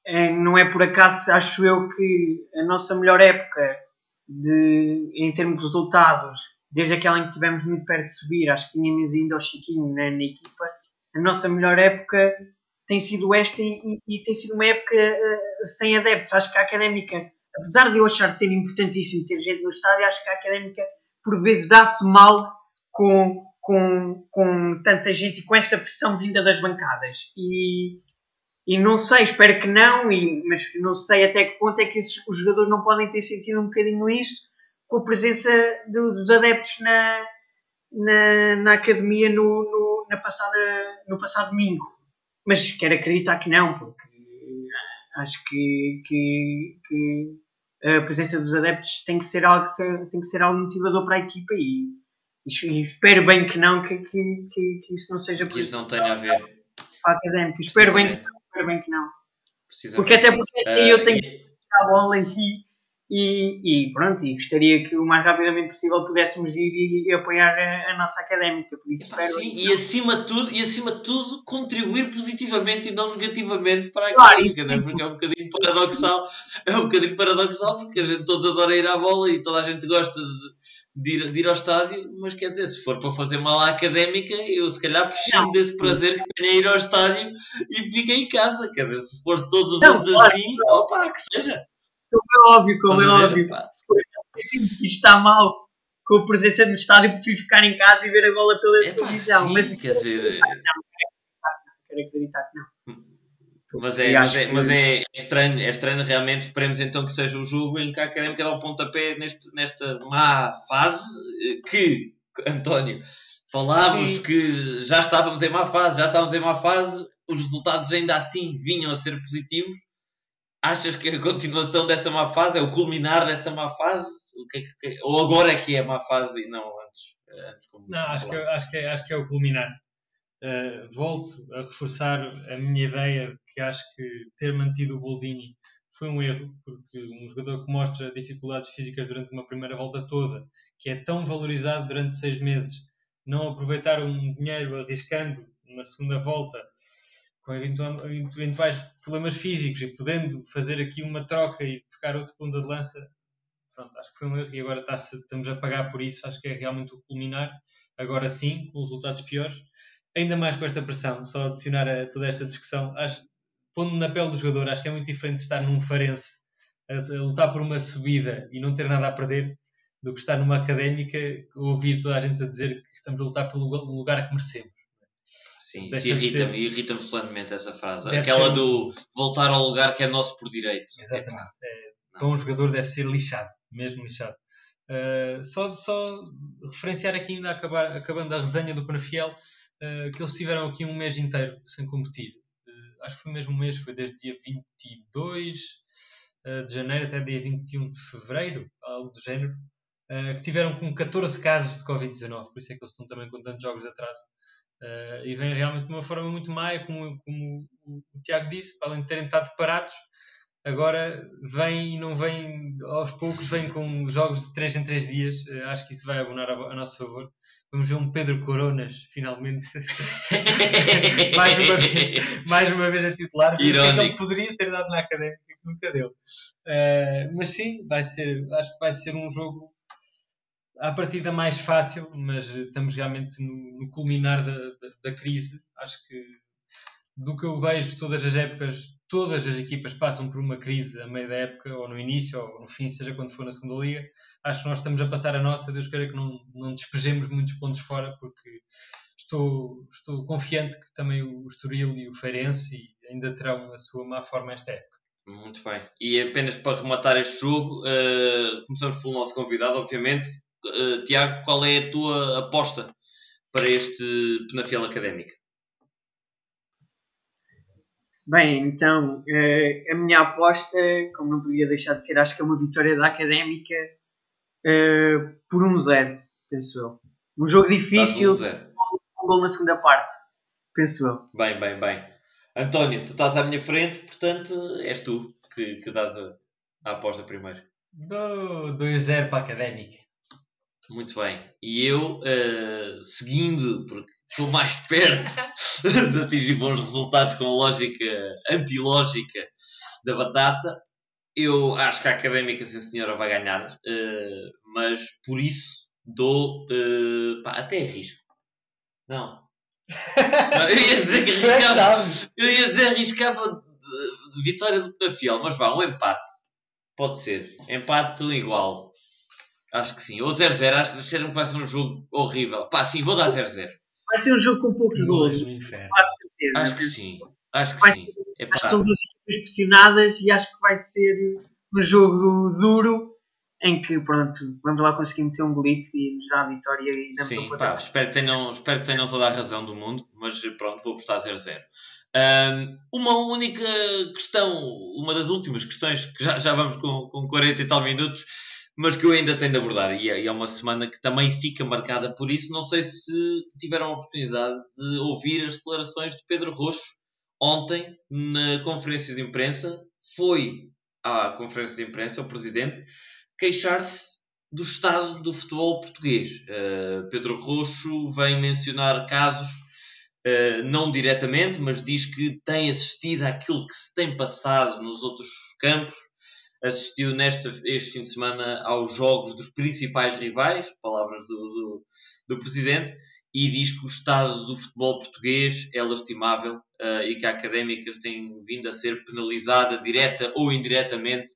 [0.06, 3.76] é, não é por acaso, acho eu, que a nossa melhor época
[4.28, 8.66] de, em termos de resultados, desde aquela em que estivemos muito perto de subir, acho
[8.72, 10.64] que tínhamos ainda o Chiquinho na, na equipa,
[11.14, 12.32] a nossa melhor época
[12.86, 16.32] tem sido esta e, e tem sido uma época uh, sem adeptos.
[16.32, 20.22] Acho que a académica, apesar de eu achar ser importantíssimo ter gente no estádio, acho
[20.22, 20.82] que a académica
[21.22, 22.52] por vezes dá-se mal
[22.90, 27.32] com, com, com tanta gente e com essa pressão vinda das bancadas.
[27.36, 27.98] E,
[28.66, 31.98] e não sei, espero que não, e, mas não sei até que ponto é que
[31.98, 34.50] esses, os jogadores não podem ter sentido um bocadinho isso
[34.86, 35.50] com a presença
[35.86, 37.24] do, dos adeptos na,
[37.92, 40.58] na, na academia no, no, na passada,
[41.08, 41.84] no passado domingo.
[42.46, 44.02] Mas quero acreditar que não, porque
[45.16, 47.40] acho que, que, que
[47.84, 49.66] a presença dos adeptos tem que ser algo,
[50.10, 51.88] tem que ser algo motivador para a equipa e,
[52.46, 56.12] e espero bem que não, que, que, que, isso não seja que isso não tenha
[56.12, 56.38] a ver
[57.02, 57.60] para a académica.
[57.60, 59.08] Espero bem que espero bem que não.
[59.94, 61.46] Porque até porque uh, eu tenho que
[61.80, 62.66] a bola aqui
[63.10, 67.52] e, e, pronto, e gostaria que o mais rapidamente possível pudéssemos ir e, e apoiar
[67.52, 68.76] a, a, nossa académica.
[68.76, 72.92] Por isso Epá, sim, e acima de tudo, e acima de tudo, contribuir positivamente e
[72.92, 74.82] não negativamente para a académica, claro, né?
[74.82, 76.28] porque é um bocadinho paradoxal,
[76.64, 79.62] é um bocadinho paradoxal, porque a gente todos adora ir à bola e toda a
[79.62, 80.60] gente gosta de
[80.94, 83.70] de ir, de ir, ao estádio, mas quer dizer, se for para fazer mal à
[83.70, 87.32] académica, eu se calhar prescindo desse prazer que tenho a ir ao estádio
[87.70, 88.68] e fico em casa.
[88.74, 91.64] Quer dizer, se for todos os anos assim, opa, que seja.
[92.10, 93.48] Como é óbvio, como é óbvio.
[93.72, 93.96] Se for
[94.36, 95.68] isto está mal
[96.04, 99.48] com a presença no estádio, prefiro ficar em casa e ver a bola pela televisão.
[99.48, 100.40] Mas quer dizer.
[101.88, 103.20] Quero acreditar que não.
[103.74, 106.46] Mas é, mas, é, mas é, estranho, é estranho realmente.
[106.46, 109.96] Esperemos então que seja o jogo em que a Académica dá o pontapé neste, nesta
[110.06, 111.08] má fase
[111.44, 112.12] eh, que,
[112.48, 113.00] António,
[113.52, 114.22] falávamos Sim.
[114.22, 118.56] que já estávamos em má fase, já estávamos em má fase, os resultados ainda assim
[118.56, 119.70] vinham a ser positivos.
[120.62, 124.10] Achas que a continuação dessa má fase é o culminar dessa má fase?
[124.84, 127.16] É ou agora é que é má fase e não antes?
[127.48, 129.70] antes não, acho que, acho, que é, acho que é o culminar.
[130.42, 135.54] Uh, volto a reforçar a minha ideia que acho que ter mantido o Boldini
[135.92, 140.46] foi um erro, porque um jogador que mostra dificuldades físicas durante uma primeira volta toda,
[140.78, 142.86] que é tão valorizado durante seis meses,
[143.26, 146.58] não aproveitar um dinheiro arriscando uma segunda volta
[147.50, 148.08] com
[148.40, 153.10] eventuais problemas físicos e podendo fazer aqui uma troca e buscar outro ponto de lança,
[153.74, 156.48] pronto, acho que foi um erro e agora estamos a pagar por isso, acho que
[156.48, 157.52] é realmente o culminar,
[157.98, 159.62] agora sim, com resultados piores
[160.16, 163.22] ainda mais com esta pressão, só adicionar a toda esta discussão, acho,
[163.74, 166.32] pondo na pele do jogador, acho que é muito diferente estar num Farense
[166.88, 169.58] a, a, lutar por uma subida e não ter nada a perder
[170.02, 171.18] do que estar numa académica
[171.54, 174.79] ouvir toda a gente a dizer que estamos a lutar pelo lugar que merecemos.
[175.60, 178.06] Sim, irrita-me, irrita-me plenamente essa frase.
[178.06, 178.52] Deve Aquela ser...
[178.52, 180.92] do voltar ao lugar que é nosso por direito.
[180.98, 181.50] Exatamente.
[181.62, 184.34] É, para um jogador deve ser lixado, mesmo lixado.
[184.90, 186.20] Uh, só, só
[186.64, 190.94] referenciar aqui ainda acabar, acabando a resenha do Penafiel, uh, que eles tiveram aqui um
[190.94, 192.32] mês inteiro sem competir.
[192.66, 195.60] Uh, acho que foi mesmo um mês, foi desde dia 22 uh,
[196.44, 199.54] eh, de janeiro até dia 21 de fevereiro, algo do género,
[200.34, 203.40] que tiveram com 14 casos de Covid-19, por isso é que eles estão também com
[203.40, 204.20] tantos jogos atraso.
[204.82, 208.88] Uh, e vem realmente de uma forma muito má, como, como o, Tiago disse, para
[208.88, 209.92] além de terem estado parados,
[210.64, 215.36] agora vem e não vem aos poucos, vem com jogos de 3 em 3 dias.
[215.46, 217.30] Uh, acho que isso vai abonar a, a, nosso favor.
[217.70, 219.66] Vamos ver um Pedro Coronas, finalmente,
[221.36, 223.60] mais, uma vez, mais uma vez a titular.
[223.60, 224.00] Irónico.
[224.00, 226.08] Ele poderia ter dado na académica, que nunca deu.
[226.08, 229.68] Uh, mas sim, vai ser, acho que vai ser um jogo
[230.80, 235.62] à partida mais fácil, mas estamos realmente no, no culminar da, da, da, crise.
[235.78, 236.24] Acho que
[237.16, 241.06] do que eu vejo, todas as épocas, todas as equipas passam por uma crise a
[241.06, 244.08] meio da época, ou no início, ou no fim, seja quando for na segunda liga.
[244.42, 245.70] Acho que nós estamos a passar a nossa.
[245.70, 248.62] Deus queira que não, não despejemos muitos pontos fora, porque
[249.18, 254.22] estou, estou confiante que também o Estoril e o Feirense ainda terão a sua má
[254.22, 254.98] forma esta época.
[255.26, 255.82] Muito bem.
[256.00, 260.30] E apenas para rematar este jogo, uh, começamos pelo nosso convidado, obviamente,
[260.66, 262.94] Uh, Tiago, qual é a tua aposta
[263.50, 265.32] para este Penafiel Académica?
[268.26, 270.78] Bem, então, uh, a minha aposta,
[271.16, 273.74] como não podia deixar de ser, acho que é uma vitória da Académica
[274.66, 276.18] uh, por um zero,
[276.50, 277.00] penso eu.
[277.38, 280.12] Um jogo difícil, um, um gol na segunda parte,
[280.74, 281.18] penso eu.
[281.34, 282.04] Bem, bem, bem.
[282.54, 286.36] António, tu estás à minha frente, portanto, és tu que, que dás a,
[286.84, 287.62] a aposta primeiro.
[287.96, 289.99] 2-0 para a Académica.
[290.90, 291.40] Muito bem.
[291.62, 295.30] E eu, uh, seguindo, porque estou mais perto
[296.12, 299.46] de atingir bons resultados com a lógica antilógica
[300.04, 300.82] da batata,
[301.36, 307.42] eu acho que a Académica, sim senhora, vai ganhar, uh, mas por isso dou uh,
[307.44, 308.18] pá, até risco.
[309.08, 309.40] Não.
[310.68, 312.04] eu ia dizer que arriscava,
[312.36, 313.62] eu ia dizer arriscava
[314.42, 316.30] vitória do Penafiel, mas vá, um empate.
[316.96, 317.56] Pode ser.
[317.68, 318.90] Empate igual.
[319.72, 320.20] Acho que sim.
[320.20, 320.72] Ou 0-0.
[320.74, 322.66] Acho que que vai ser um jogo horrível.
[322.66, 323.68] Pá, sim, vou dar 0-0.
[324.08, 325.36] Vai ser um jogo com poucos gols.
[326.56, 327.20] Acho que sim.
[327.52, 328.06] Acho que vai sim.
[328.06, 331.40] Ser, acho que são duas equipas pressionadas e acho que vai ser
[331.76, 333.10] um jogo duro
[333.62, 337.14] em que, pronto, vamos lá conseguir meter um golito e nos dar a vitória e
[337.14, 340.40] damos Sim, pá, espero que, tenham, espero que tenham toda a razão do mundo, mas
[340.56, 341.60] pronto, vou apostar 0-0.
[342.16, 343.62] Um, uma única
[344.14, 344.50] questão,
[344.96, 348.24] uma das últimas questões, que já, já vamos com, com 40 e tal minutos,
[348.80, 349.92] mas que eu ainda tenho de abordar.
[349.92, 352.50] E é, é uma semana que também fica marcada por isso.
[352.50, 353.12] Não sei se
[353.58, 356.80] tiveram a oportunidade de ouvir as declarações de Pedro Roxo
[357.38, 359.78] ontem na conferência de imprensa.
[360.16, 360.70] Foi
[361.04, 362.82] à conferência de imprensa, o presidente,
[363.38, 364.20] queixar-se
[364.50, 366.30] do estado do futebol português.
[366.30, 369.50] Uh, Pedro Roxo vem mencionar casos,
[370.26, 375.28] uh, não diretamente, mas diz que tem assistido àquilo que se tem passado nos outros
[375.60, 376.09] campos
[376.62, 381.86] assistiu neste este fim de semana aos jogos dos principais rivais, palavras do, do,
[382.28, 382.94] do presidente,
[383.32, 387.92] e diz que o estado do futebol português é lastimável uh, e que a académica
[388.00, 391.32] tem vindo a ser penalizada direta ou indiretamente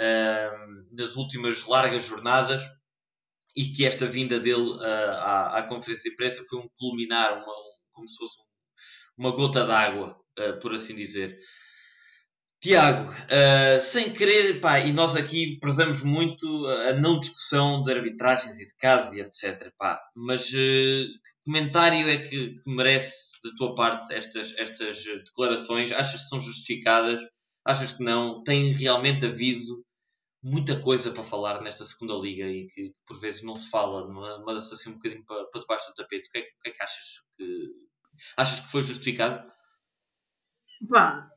[0.00, 2.62] uh, nas últimas largas jornadas
[3.56, 7.54] e que esta vinda dele uh, à, à, conferência de imprensa foi um culminar, uma,
[7.92, 8.38] como se fosse
[9.18, 10.16] uma gota d'água,
[10.62, 11.38] por assim dizer.
[12.62, 18.60] Tiago, uh, sem querer, pá, e nós aqui prezamos muito a não discussão de arbitragens
[18.60, 19.74] e de casos e etc.
[19.76, 25.90] Pá, mas uh, que comentário é que, que, merece da tua parte estas, estas declarações?
[25.90, 27.20] Achas que são justificadas?
[27.64, 28.44] Achas que não?
[28.44, 29.84] Tem realmente havido
[30.40, 34.06] muita coisa para falar nesta segunda liga e que, por vezes não se fala,
[34.44, 36.28] mas assim um bocadinho para, para debaixo do tapete.
[36.28, 37.70] O que, é, o que é que achas que
[38.36, 39.50] achas que foi justificado?
[40.88, 41.31] Pá,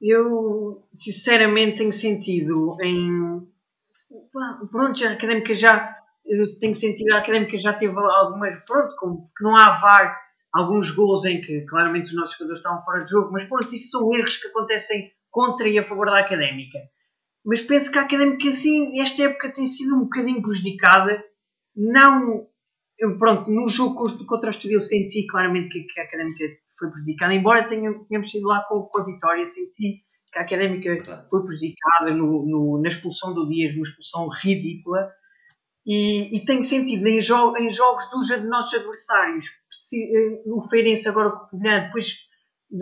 [0.00, 3.46] eu sinceramente tenho sentido em.
[4.70, 5.96] Pronto, a académica já.
[6.24, 8.64] Eu tenho sentido a académica já teve algumas.
[8.64, 10.18] Pronto, como que não há VAR,
[10.52, 13.90] alguns gols em que claramente os nossos jogadores estavam fora de jogo, mas pronto, isso
[13.90, 16.78] são erros que acontecem contra e a favor da académica.
[17.44, 21.22] Mas penso que a académica, sim, esta época tem sido um bocadinho prejudicada,
[21.74, 22.46] não
[23.00, 23.94] eu, pronto, no jogo
[24.26, 26.44] contra o Estoril senti claramente que, que, a Académica
[26.78, 31.26] foi prejudicada, embora tenha, tenhamos sido lá com, com, a vitória, senti que a Académica
[31.30, 35.10] foi prejudicada no, no, na expulsão do Dias, uma expulsão ridícula,
[35.86, 41.08] e, e tenho sentido em, jo em jogos dos nossos adversários, se, eh, o Feirense
[41.08, 42.28] agora com o Covilhã, depois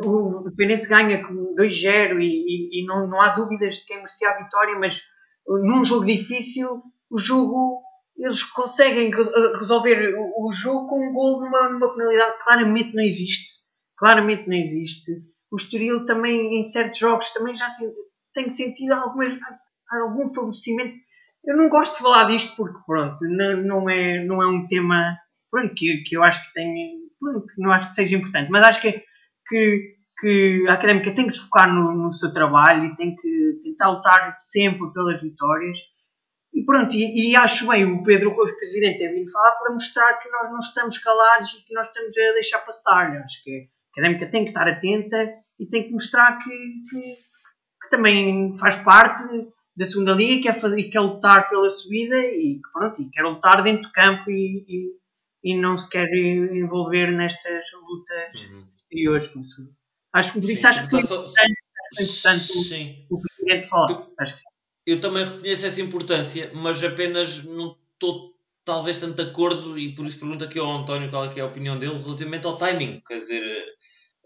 [0.05, 4.43] o Feirense ganha 2-0 e, e, e, não, não há dúvidas de quem merecia a
[4.43, 5.01] vitória, mas
[5.47, 7.83] num jogo difícil, o jogo
[8.19, 9.11] eles conseguem
[9.59, 13.63] resolver o jogo com um gol numa, numa penalidade que claramente não existe.
[13.97, 15.13] Claramente não existe.
[15.51, 17.67] O Estoril também, em certos jogos, também já
[18.35, 19.39] tem sentido algumas,
[19.91, 20.95] algum favorecimento.
[21.45, 25.17] Eu não gosto de falar disto porque, pronto, não, não, é, não é um tema
[25.51, 26.99] pronto, que, que eu acho que tem,
[27.57, 29.03] não acho que seja importante, mas acho que,
[29.47, 33.61] que, que a académica tem que se focar no, no seu trabalho e tem que
[33.63, 35.79] tentar lutar sempre pelas vitórias.
[36.53, 40.15] E pronto, e, e, acho bem o Pedro Rojo, presidente, ter vindo falar para mostrar
[40.15, 43.17] que nós não estamos calados e que nós estamos a deixar passar.
[43.23, 46.51] Acho que a académica tem que estar atenta e tem que mostrar que,
[46.91, 47.17] que,
[47.83, 49.25] que também faz parte
[49.77, 53.83] da segunda liga, quer, fazer, quer lutar pela subida e, pronto, e quer lutar dentro
[53.83, 58.67] do campo e, e, e não se quer envolver nestas lutas uhum.
[58.77, 59.31] exteriores.
[60.13, 61.55] Acho que por isso acho que é importante,
[61.99, 63.91] é importante o, o, Presidente falar.
[63.91, 64.58] Eu, acho que sim.
[64.91, 68.35] Eu também reconheço essa importância, mas apenas não estou
[68.65, 71.47] talvez tanto de acordo e por isso pergunto aqui ao António qual é, é a
[71.47, 73.03] opinião dele relativamente ao timing.
[73.07, 73.65] Quer dizer,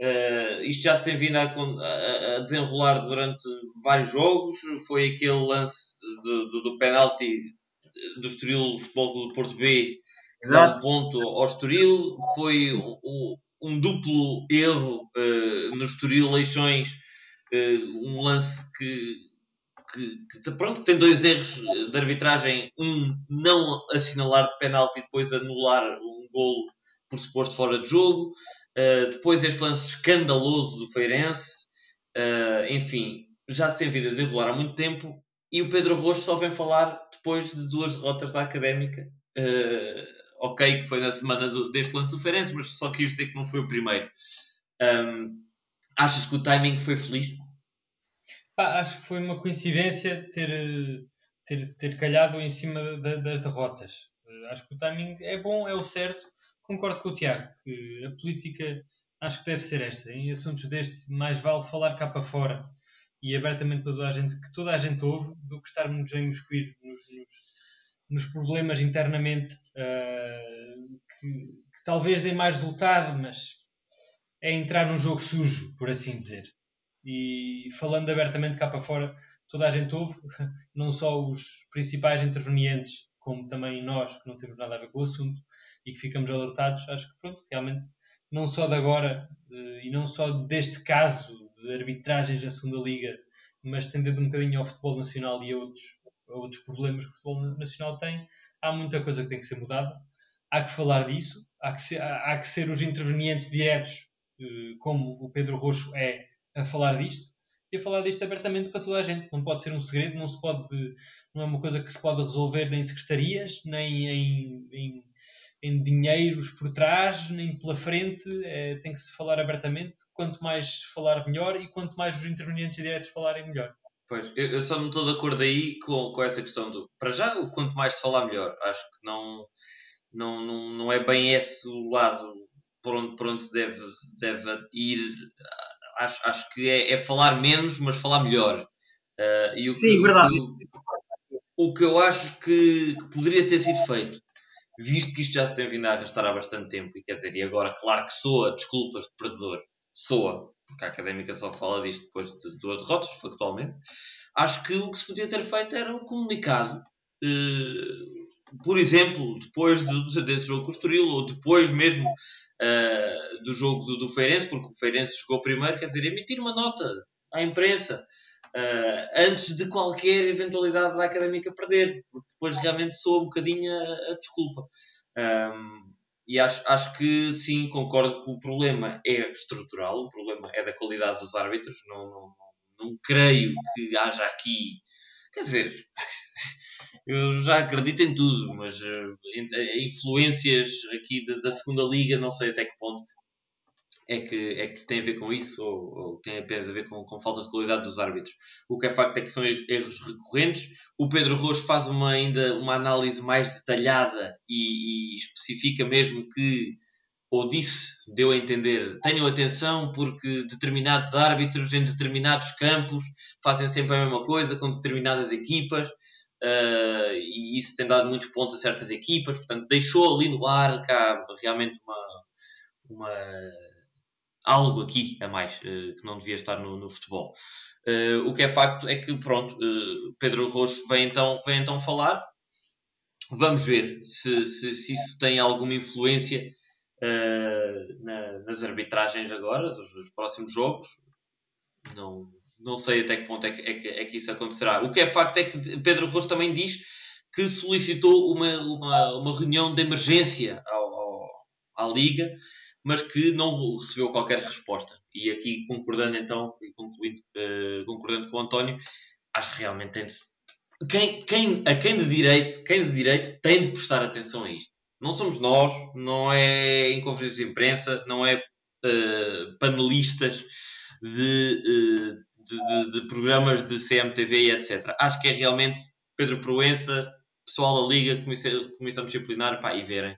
[0.01, 3.45] Uh, isto já se tem vindo a, a, a, desenrolar durante
[3.85, 4.57] vários jogos.
[4.89, 7.41] Foi aquele lance do, do, do penalti
[8.21, 10.01] do Estoril Futebol do Porto B
[10.43, 12.17] que dá um ponto ao Estoril.
[12.35, 16.91] Foi um, um duplo erro uh, no Estoril Leixões.
[17.53, 19.15] Uh, um lance que,
[19.93, 22.71] que, que, pronto, tem dois erros de arbitragem.
[22.79, 26.67] Um não assinalar de penalti e depois anular um golo
[27.09, 28.33] por suposto fora de jogo.
[28.77, 31.67] Uh, depois este lance escandaloso do Feirense.
[32.17, 35.23] Uh, enfim, já se tem vindo a desenrolar há muito tempo
[35.53, 39.07] e o Pedro Rocha só vem falar depois de duas derrotas da Académica.
[39.37, 43.27] Uh, ok, que foi na semana do, deste lance do Feirense, mas só quis dizer
[43.27, 44.11] que não foi o primeiro.
[44.81, 45.43] Um,
[45.97, 47.29] achas que o timing foi feliz?
[48.57, 51.05] Acho que foi uma coincidência ter,
[51.47, 54.09] ter, ter calhado em cima das derrotas.
[54.51, 56.33] Acho que o timing é bom, é o certo
[56.63, 58.83] concordo com o Tiago, que a política
[59.21, 60.11] acho que deve ser esta.
[60.11, 62.65] Em assuntos deste, mais vale falar cá para fora
[63.23, 66.19] e abertamente para toda a gente, que toda a gente ouve, do que estarmos a
[66.19, 73.59] imiscuir nos, nos, nos problemas internamente uh, que, que, talvez dê mais resultado, mas
[74.41, 76.45] é entrar num jogo sujo, por assim dizer.
[77.05, 79.15] E falando abertamente cá para fora,
[79.49, 80.15] toda a gente ouve,
[80.75, 85.01] não só os principais intervenientes, como também nós, que não temos nada a ver com
[85.01, 85.41] o assunto,
[85.85, 87.87] e que ficamos alertados, acho que pronto, realmente
[88.31, 93.17] não só de agora eh, e não só deste caso de arbitragens na segunda liga,
[93.63, 95.83] mas tendendo um bocadinho ao futebol nacional e a outros,
[96.29, 98.27] a outros problemas que o futebol nacional tem,
[98.61, 99.95] há muita coisa que tem que ser mudada.
[100.51, 104.09] Há que falar disso, há que ser, há que ser os intervenientes diretos,
[104.41, 107.31] eh, como o Pedro Roxo é, a falar disto
[107.73, 109.29] e a falar disto abertamente para toda a gente.
[109.33, 110.95] Não pode ser um segredo, não se pode,
[111.35, 115.05] não é uma coisa que se pode resolver nem em secretarias, nem em, em
[115.63, 120.03] em dinheiros por trás, nem pela frente, é, tem que se falar abertamente.
[120.13, 123.73] Quanto mais falar, melhor, e quanto mais os intervenientes diretos falarem, melhor.
[124.09, 126.91] Pois, eu, eu só não estou de acordo aí com, com essa questão do.
[126.99, 128.57] Para já, o quanto mais se falar, melhor.
[128.63, 129.47] Acho que não,
[130.13, 132.35] não, não, não é bem esse o lado
[132.83, 133.81] por onde, por onde se deve,
[134.19, 134.99] deve ir.
[135.99, 138.67] Acho, acho que é, é falar menos, mas falar melhor.
[139.19, 140.39] Uh, e o Sim, que, verdade.
[140.39, 140.69] O que,
[141.57, 144.19] o que eu acho que, que poderia ter sido feito
[144.79, 147.35] visto que isto já se tem vindo a arrastar há bastante tempo, e quer dizer,
[147.35, 149.61] e agora, claro que soa desculpas de perdedor,
[149.93, 153.75] soa, porque a académica só fala disto depois de duas derrotas, factualmente,
[154.37, 156.83] acho que o que se podia ter feito era um comunicado,
[157.23, 158.23] eh,
[158.65, 162.09] por exemplo, depois de, desse jogo com o Estoril, ou depois mesmo
[162.65, 166.55] eh, do jogo do, do Feirense, porque o Feirense chegou primeiro, quer dizer, emitir uma
[166.55, 166.89] nota
[167.35, 168.07] à imprensa
[168.55, 174.13] uh, antes de qualquer eventualidade da académica perder, porque depois realmente soa um bocadinho a,
[174.13, 174.69] a desculpa.
[175.19, 175.93] Um,
[176.29, 180.73] e acho, acho que sim, concordo que o problema é estrutural, o problema é da
[180.73, 181.77] qualidade dos árbitros.
[181.89, 182.35] Não, não,
[182.79, 184.81] não creio que haja aqui.
[185.33, 185.85] Quer dizer,
[187.07, 189.19] eu já acredito em tudo, mas uh,
[189.79, 193.07] influências aqui da, da, segunda liga, não sei até que ponto
[194.09, 196.89] é que, é que tem a ver com isso ou, ou tem apenas a ver
[196.89, 198.35] com, com, falta de qualidade dos árbitros.
[198.69, 200.69] O que é facto é que são erros recorrentes.
[200.99, 206.77] O Pedro Rojo faz uma, ainda uma análise mais detalhada e, e especifica mesmo que,
[207.31, 213.05] ou disse, deu a entender, tenham atenção porque determinados árbitros em determinados campos
[213.43, 215.89] fazem sempre a mesma coisa com determinadas equipas.
[216.43, 220.83] Uh, e isso tem dado muitos pontos a certas equipas, portanto, deixou ali no ar
[220.83, 222.25] cá realmente uma,
[222.91, 223.09] uma
[224.45, 227.33] algo aqui a mais uh, que não devia estar no, no futebol.
[227.87, 229.57] Uh, o que é facto é que, pronto,
[230.19, 232.27] Pedro Roxo vem então, vem então falar.
[233.31, 236.53] Vamos ver se, se, se isso tem alguma influência
[238.01, 240.87] na, nas arbitragens agora, dos, próximos jogos.
[241.95, 242.29] Não,
[242.65, 244.83] não sei até que ponto é que, é, que, é que isso acontecerá.
[244.83, 246.79] O que é facto é que Pedro Roxo também diz
[247.35, 251.31] que solicitou uma, uma, uma reunião de emergência ao, ao,
[251.77, 252.31] à Liga
[252.85, 254.99] mas que não recebeu qualquer resposta.
[255.15, 258.77] E aqui, concordando então, concluindo, uh, concordando com o António,
[259.35, 260.13] acho que realmente tem de
[260.89, 264.73] quem, quem, a quem de direito, quem de direito tem de prestar atenção a isto.
[265.01, 270.45] Não somos nós, não é em conferências de imprensa, não é uh, panelistas
[271.01, 274.95] de, uh, de, de, de, programas de CMTV e etc.
[274.99, 275.81] Acho que é realmente
[276.17, 277.13] Pedro Proença,
[277.47, 280.17] pessoal da Liga, comissão, comissão disciplinar, pá, e verem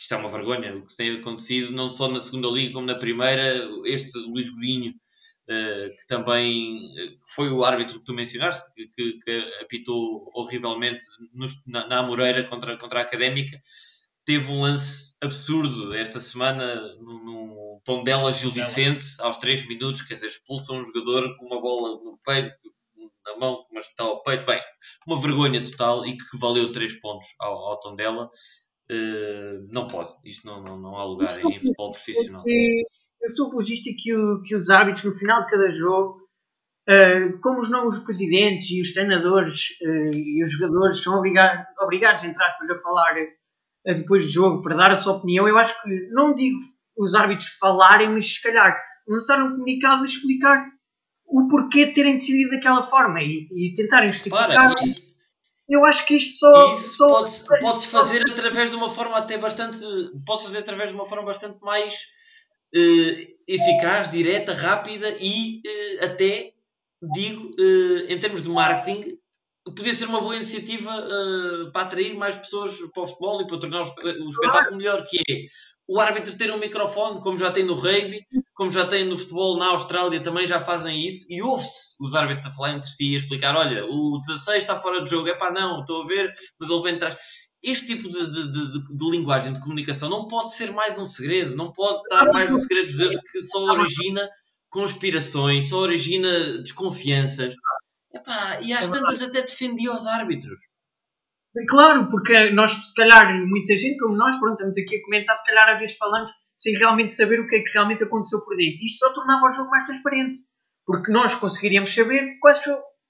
[0.00, 2.94] isto é uma vergonha o que tem acontecido, não só na segunda liga como na
[2.94, 3.68] primeira.
[3.84, 9.60] Este Luís Godinho, uh, que também uh, foi o árbitro que tu mencionaste, que, que,
[9.60, 11.04] apitou horrivelmente
[11.66, 13.60] na, na contra, contra a Académica,
[14.28, 20.02] teve um lance absurdo esta semana no, no tom dela Gil Vicente, aos 3 minutos,
[20.02, 22.70] quer dizer, expulsa um jogador com uma bola no peito,
[23.24, 24.44] na mão, mas está ao peito.
[24.44, 24.60] Bem,
[25.06, 28.28] uma vergonha total e que valeu 3 pontos ao, ao tom dela.
[28.90, 32.44] Uh, não pode, isto não, não, não há lugar em, em futebol profissional.
[32.46, 36.20] Eu sou apologista que, o, que os árbitros, no final de cada jogo,
[36.86, 42.24] uh, como os novos presidentes e os treinadores uh, e os jogadores são obrigados, obrigados
[42.24, 43.14] entre aspas, a falar
[43.84, 46.58] depois do jogo para dar a sua opinião, eu acho que não digo
[46.96, 48.76] os árbitros falarem, mas se calhar
[49.06, 50.66] lançar um comunicado a explicar
[51.24, 54.52] o porquê de terem decidido daquela forma e, e tentarem justificar.
[54.52, 55.08] Para, isso,
[55.68, 56.72] eu acho que isto só.
[56.72, 59.78] Isso pode-se pode fazer através de uma forma até bastante.
[60.26, 61.94] Pode fazer através de uma forma bastante mais
[62.74, 66.52] uh, eficaz, direta, rápida e uh, até,
[67.02, 69.18] digo, uh, em termos de marketing,
[69.74, 70.92] podia ser uma boa iniciativa
[71.72, 75.46] para atrair mais pessoas para o futebol e para tornar o espetáculo melhor, que é
[75.88, 78.20] o árbitro ter um microfone, como já tem no rugby,
[78.54, 82.46] como já tem no futebol na Austrália, também já fazem isso, e ouve-se os árbitros
[82.46, 85.34] a falar entre si e a explicar: olha, o 16 está fora de jogo, é
[85.34, 87.16] pá, não, estou a ver, mas ele vem de trás.
[87.62, 91.56] Este tipo de, de, de, de, linguagem de comunicação não pode ser mais um segredo,
[91.56, 94.28] não pode estar mais um segredo de Deus que só origina
[94.68, 97.54] conspirações, só origina desconfianças.
[98.12, 100.60] Epá, e às é tantas até defendia os árbitros.
[101.68, 105.44] Claro, porque nós, se calhar, muita gente como nós, pronto, estamos aqui a comentar, se
[105.44, 108.80] calhar às vezes falamos sem realmente saber o que é que realmente aconteceu por dentro.
[108.82, 110.38] E isto só tornava o jogo mais transparente,
[110.84, 112.38] porque nós conseguiríamos saber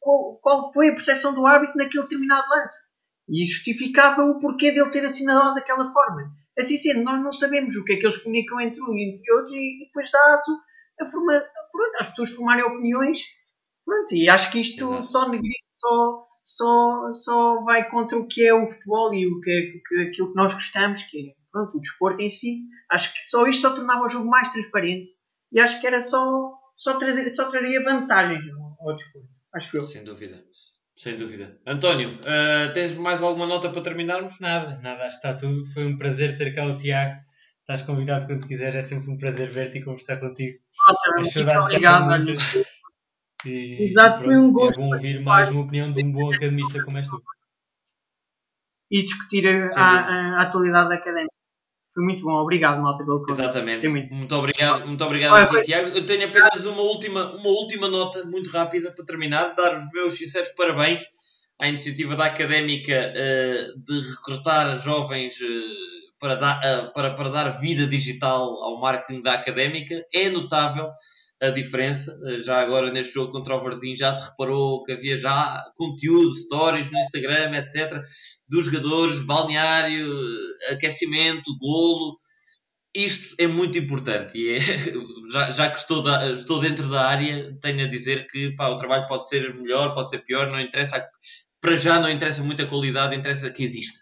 [0.01, 2.89] qual, qual foi a percepção do árbitro naquele determinado lance.
[3.29, 6.31] E justificava o porquê dele ter assinalado daquela forma.
[6.59, 9.33] Assim sendo, nós não sabemos o que é que eles comunicam entre um e entre
[9.33, 10.59] outros e depois dá aço
[11.01, 11.33] a forma,
[11.71, 13.21] pronto, as pessoas formarem opiniões.
[13.89, 15.03] Pronto, e acho que isto Exato.
[15.03, 15.31] só
[15.71, 20.09] só só, só vai contra o que é o futebol e o que é que,
[20.09, 22.61] aquilo que nós gostamos, que é pronto, o desporto em si.
[22.91, 25.11] Acho que só isto só tornava o jogo mais transparente
[25.51, 28.43] e acho que era só, só, trazer, só traria vantagens
[28.81, 29.29] ao desporto.
[29.55, 29.83] Acho eu.
[29.83, 30.45] Sem dúvida.
[30.95, 31.59] Sem dúvida.
[31.67, 34.39] António, uh, tens mais alguma nota para terminarmos?
[34.39, 35.67] Nada, nada, acho que está tudo.
[35.73, 37.21] Foi um prazer ter cá o Tiago.
[37.61, 40.59] Estás convidado quando quiser, é sempre um prazer ver-te e conversar contigo.
[40.89, 42.17] Ótimo, obrigado.
[43.45, 44.81] E, Exato, foi um gosto.
[44.81, 47.23] É bom ouvir mais uma opinião de um bom academista como és tu.
[48.91, 51.39] E discutir a, a, a atualidade académica.
[51.95, 53.41] Foi muito bom, obrigado, Malta, pelo convite.
[53.41, 53.89] Exatamente.
[53.89, 54.15] Muito.
[54.15, 54.35] muito.
[54.35, 55.89] obrigado, muito obrigado a ti, Tiago.
[55.89, 60.15] Eu tenho apenas uma última, uma última nota muito rápida para terminar, dar os meus
[60.15, 61.03] sinceros parabéns
[61.61, 67.49] à iniciativa da Académica uh, de recrutar jovens uh, para, dar, uh, para, para dar
[67.61, 70.01] vida digital ao marketing da Académica.
[70.15, 70.89] É notável
[71.41, 72.19] a diferença.
[72.27, 76.31] Eh, já agora neste jogo contra o Varzim já se reparou que havia já conteúdo,
[76.35, 78.03] stories no Instagram, etc.
[78.49, 80.07] Dos jogadores, balneário,
[80.69, 82.17] eh, aquecimento, golo.
[82.95, 84.59] Isto é muito importante e é,
[85.33, 88.77] já, já, que estou, da, estou dentro da área, tenho a dizer que pá, o
[88.77, 91.07] trabalho pode ser melhor, pode ser pior, não interessa.
[91.61, 94.01] Para já não interessa muita qualidade, interessa que exista.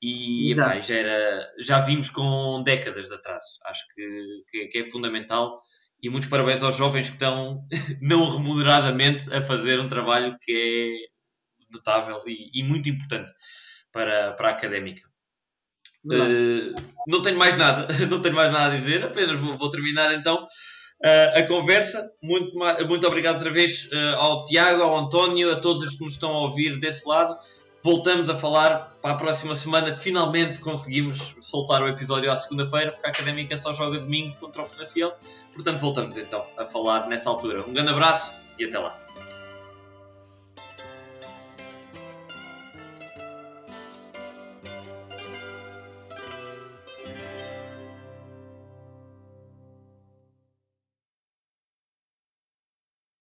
[0.00, 3.58] E epá, já, era, já vimos com décadas de atraso.
[3.66, 5.60] Acho que, que, que é fundamental
[6.02, 7.64] e muitos parabéns aos jovens que estão
[8.02, 11.12] não remuneradamente a fazer um trabalho que é
[11.72, 13.32] notável e, e muito importante
[13.92, 15.02] para, para a académica.
[16.04, 16.74] Uh,
[17.06, 20.42] não tenho mais nada, não tenho mais nada a dizer, apenas vou, vou terminar então
[20.42, 22.10] uh, a conversa.
[22.20, 26.14] Muito, muito obrigado outra vez uh, ao Tiago, ao António, a todos os que nos
[26.14, 27.36] estão a ouvir desse lado
[27.82, 29.92] voltamos a falar para a próxima semana.
[29.94, 34.68] Finalmente conseguimos soltar o episódio à segunda-feira, porque a Académica só joga domingo contra o
[34.68, 35.12] Penafiel.
[35.52, 37.62] Portanto, voltamos então a falar nessa altura.
[37.66, 39.01] Um grande abraço e até lá.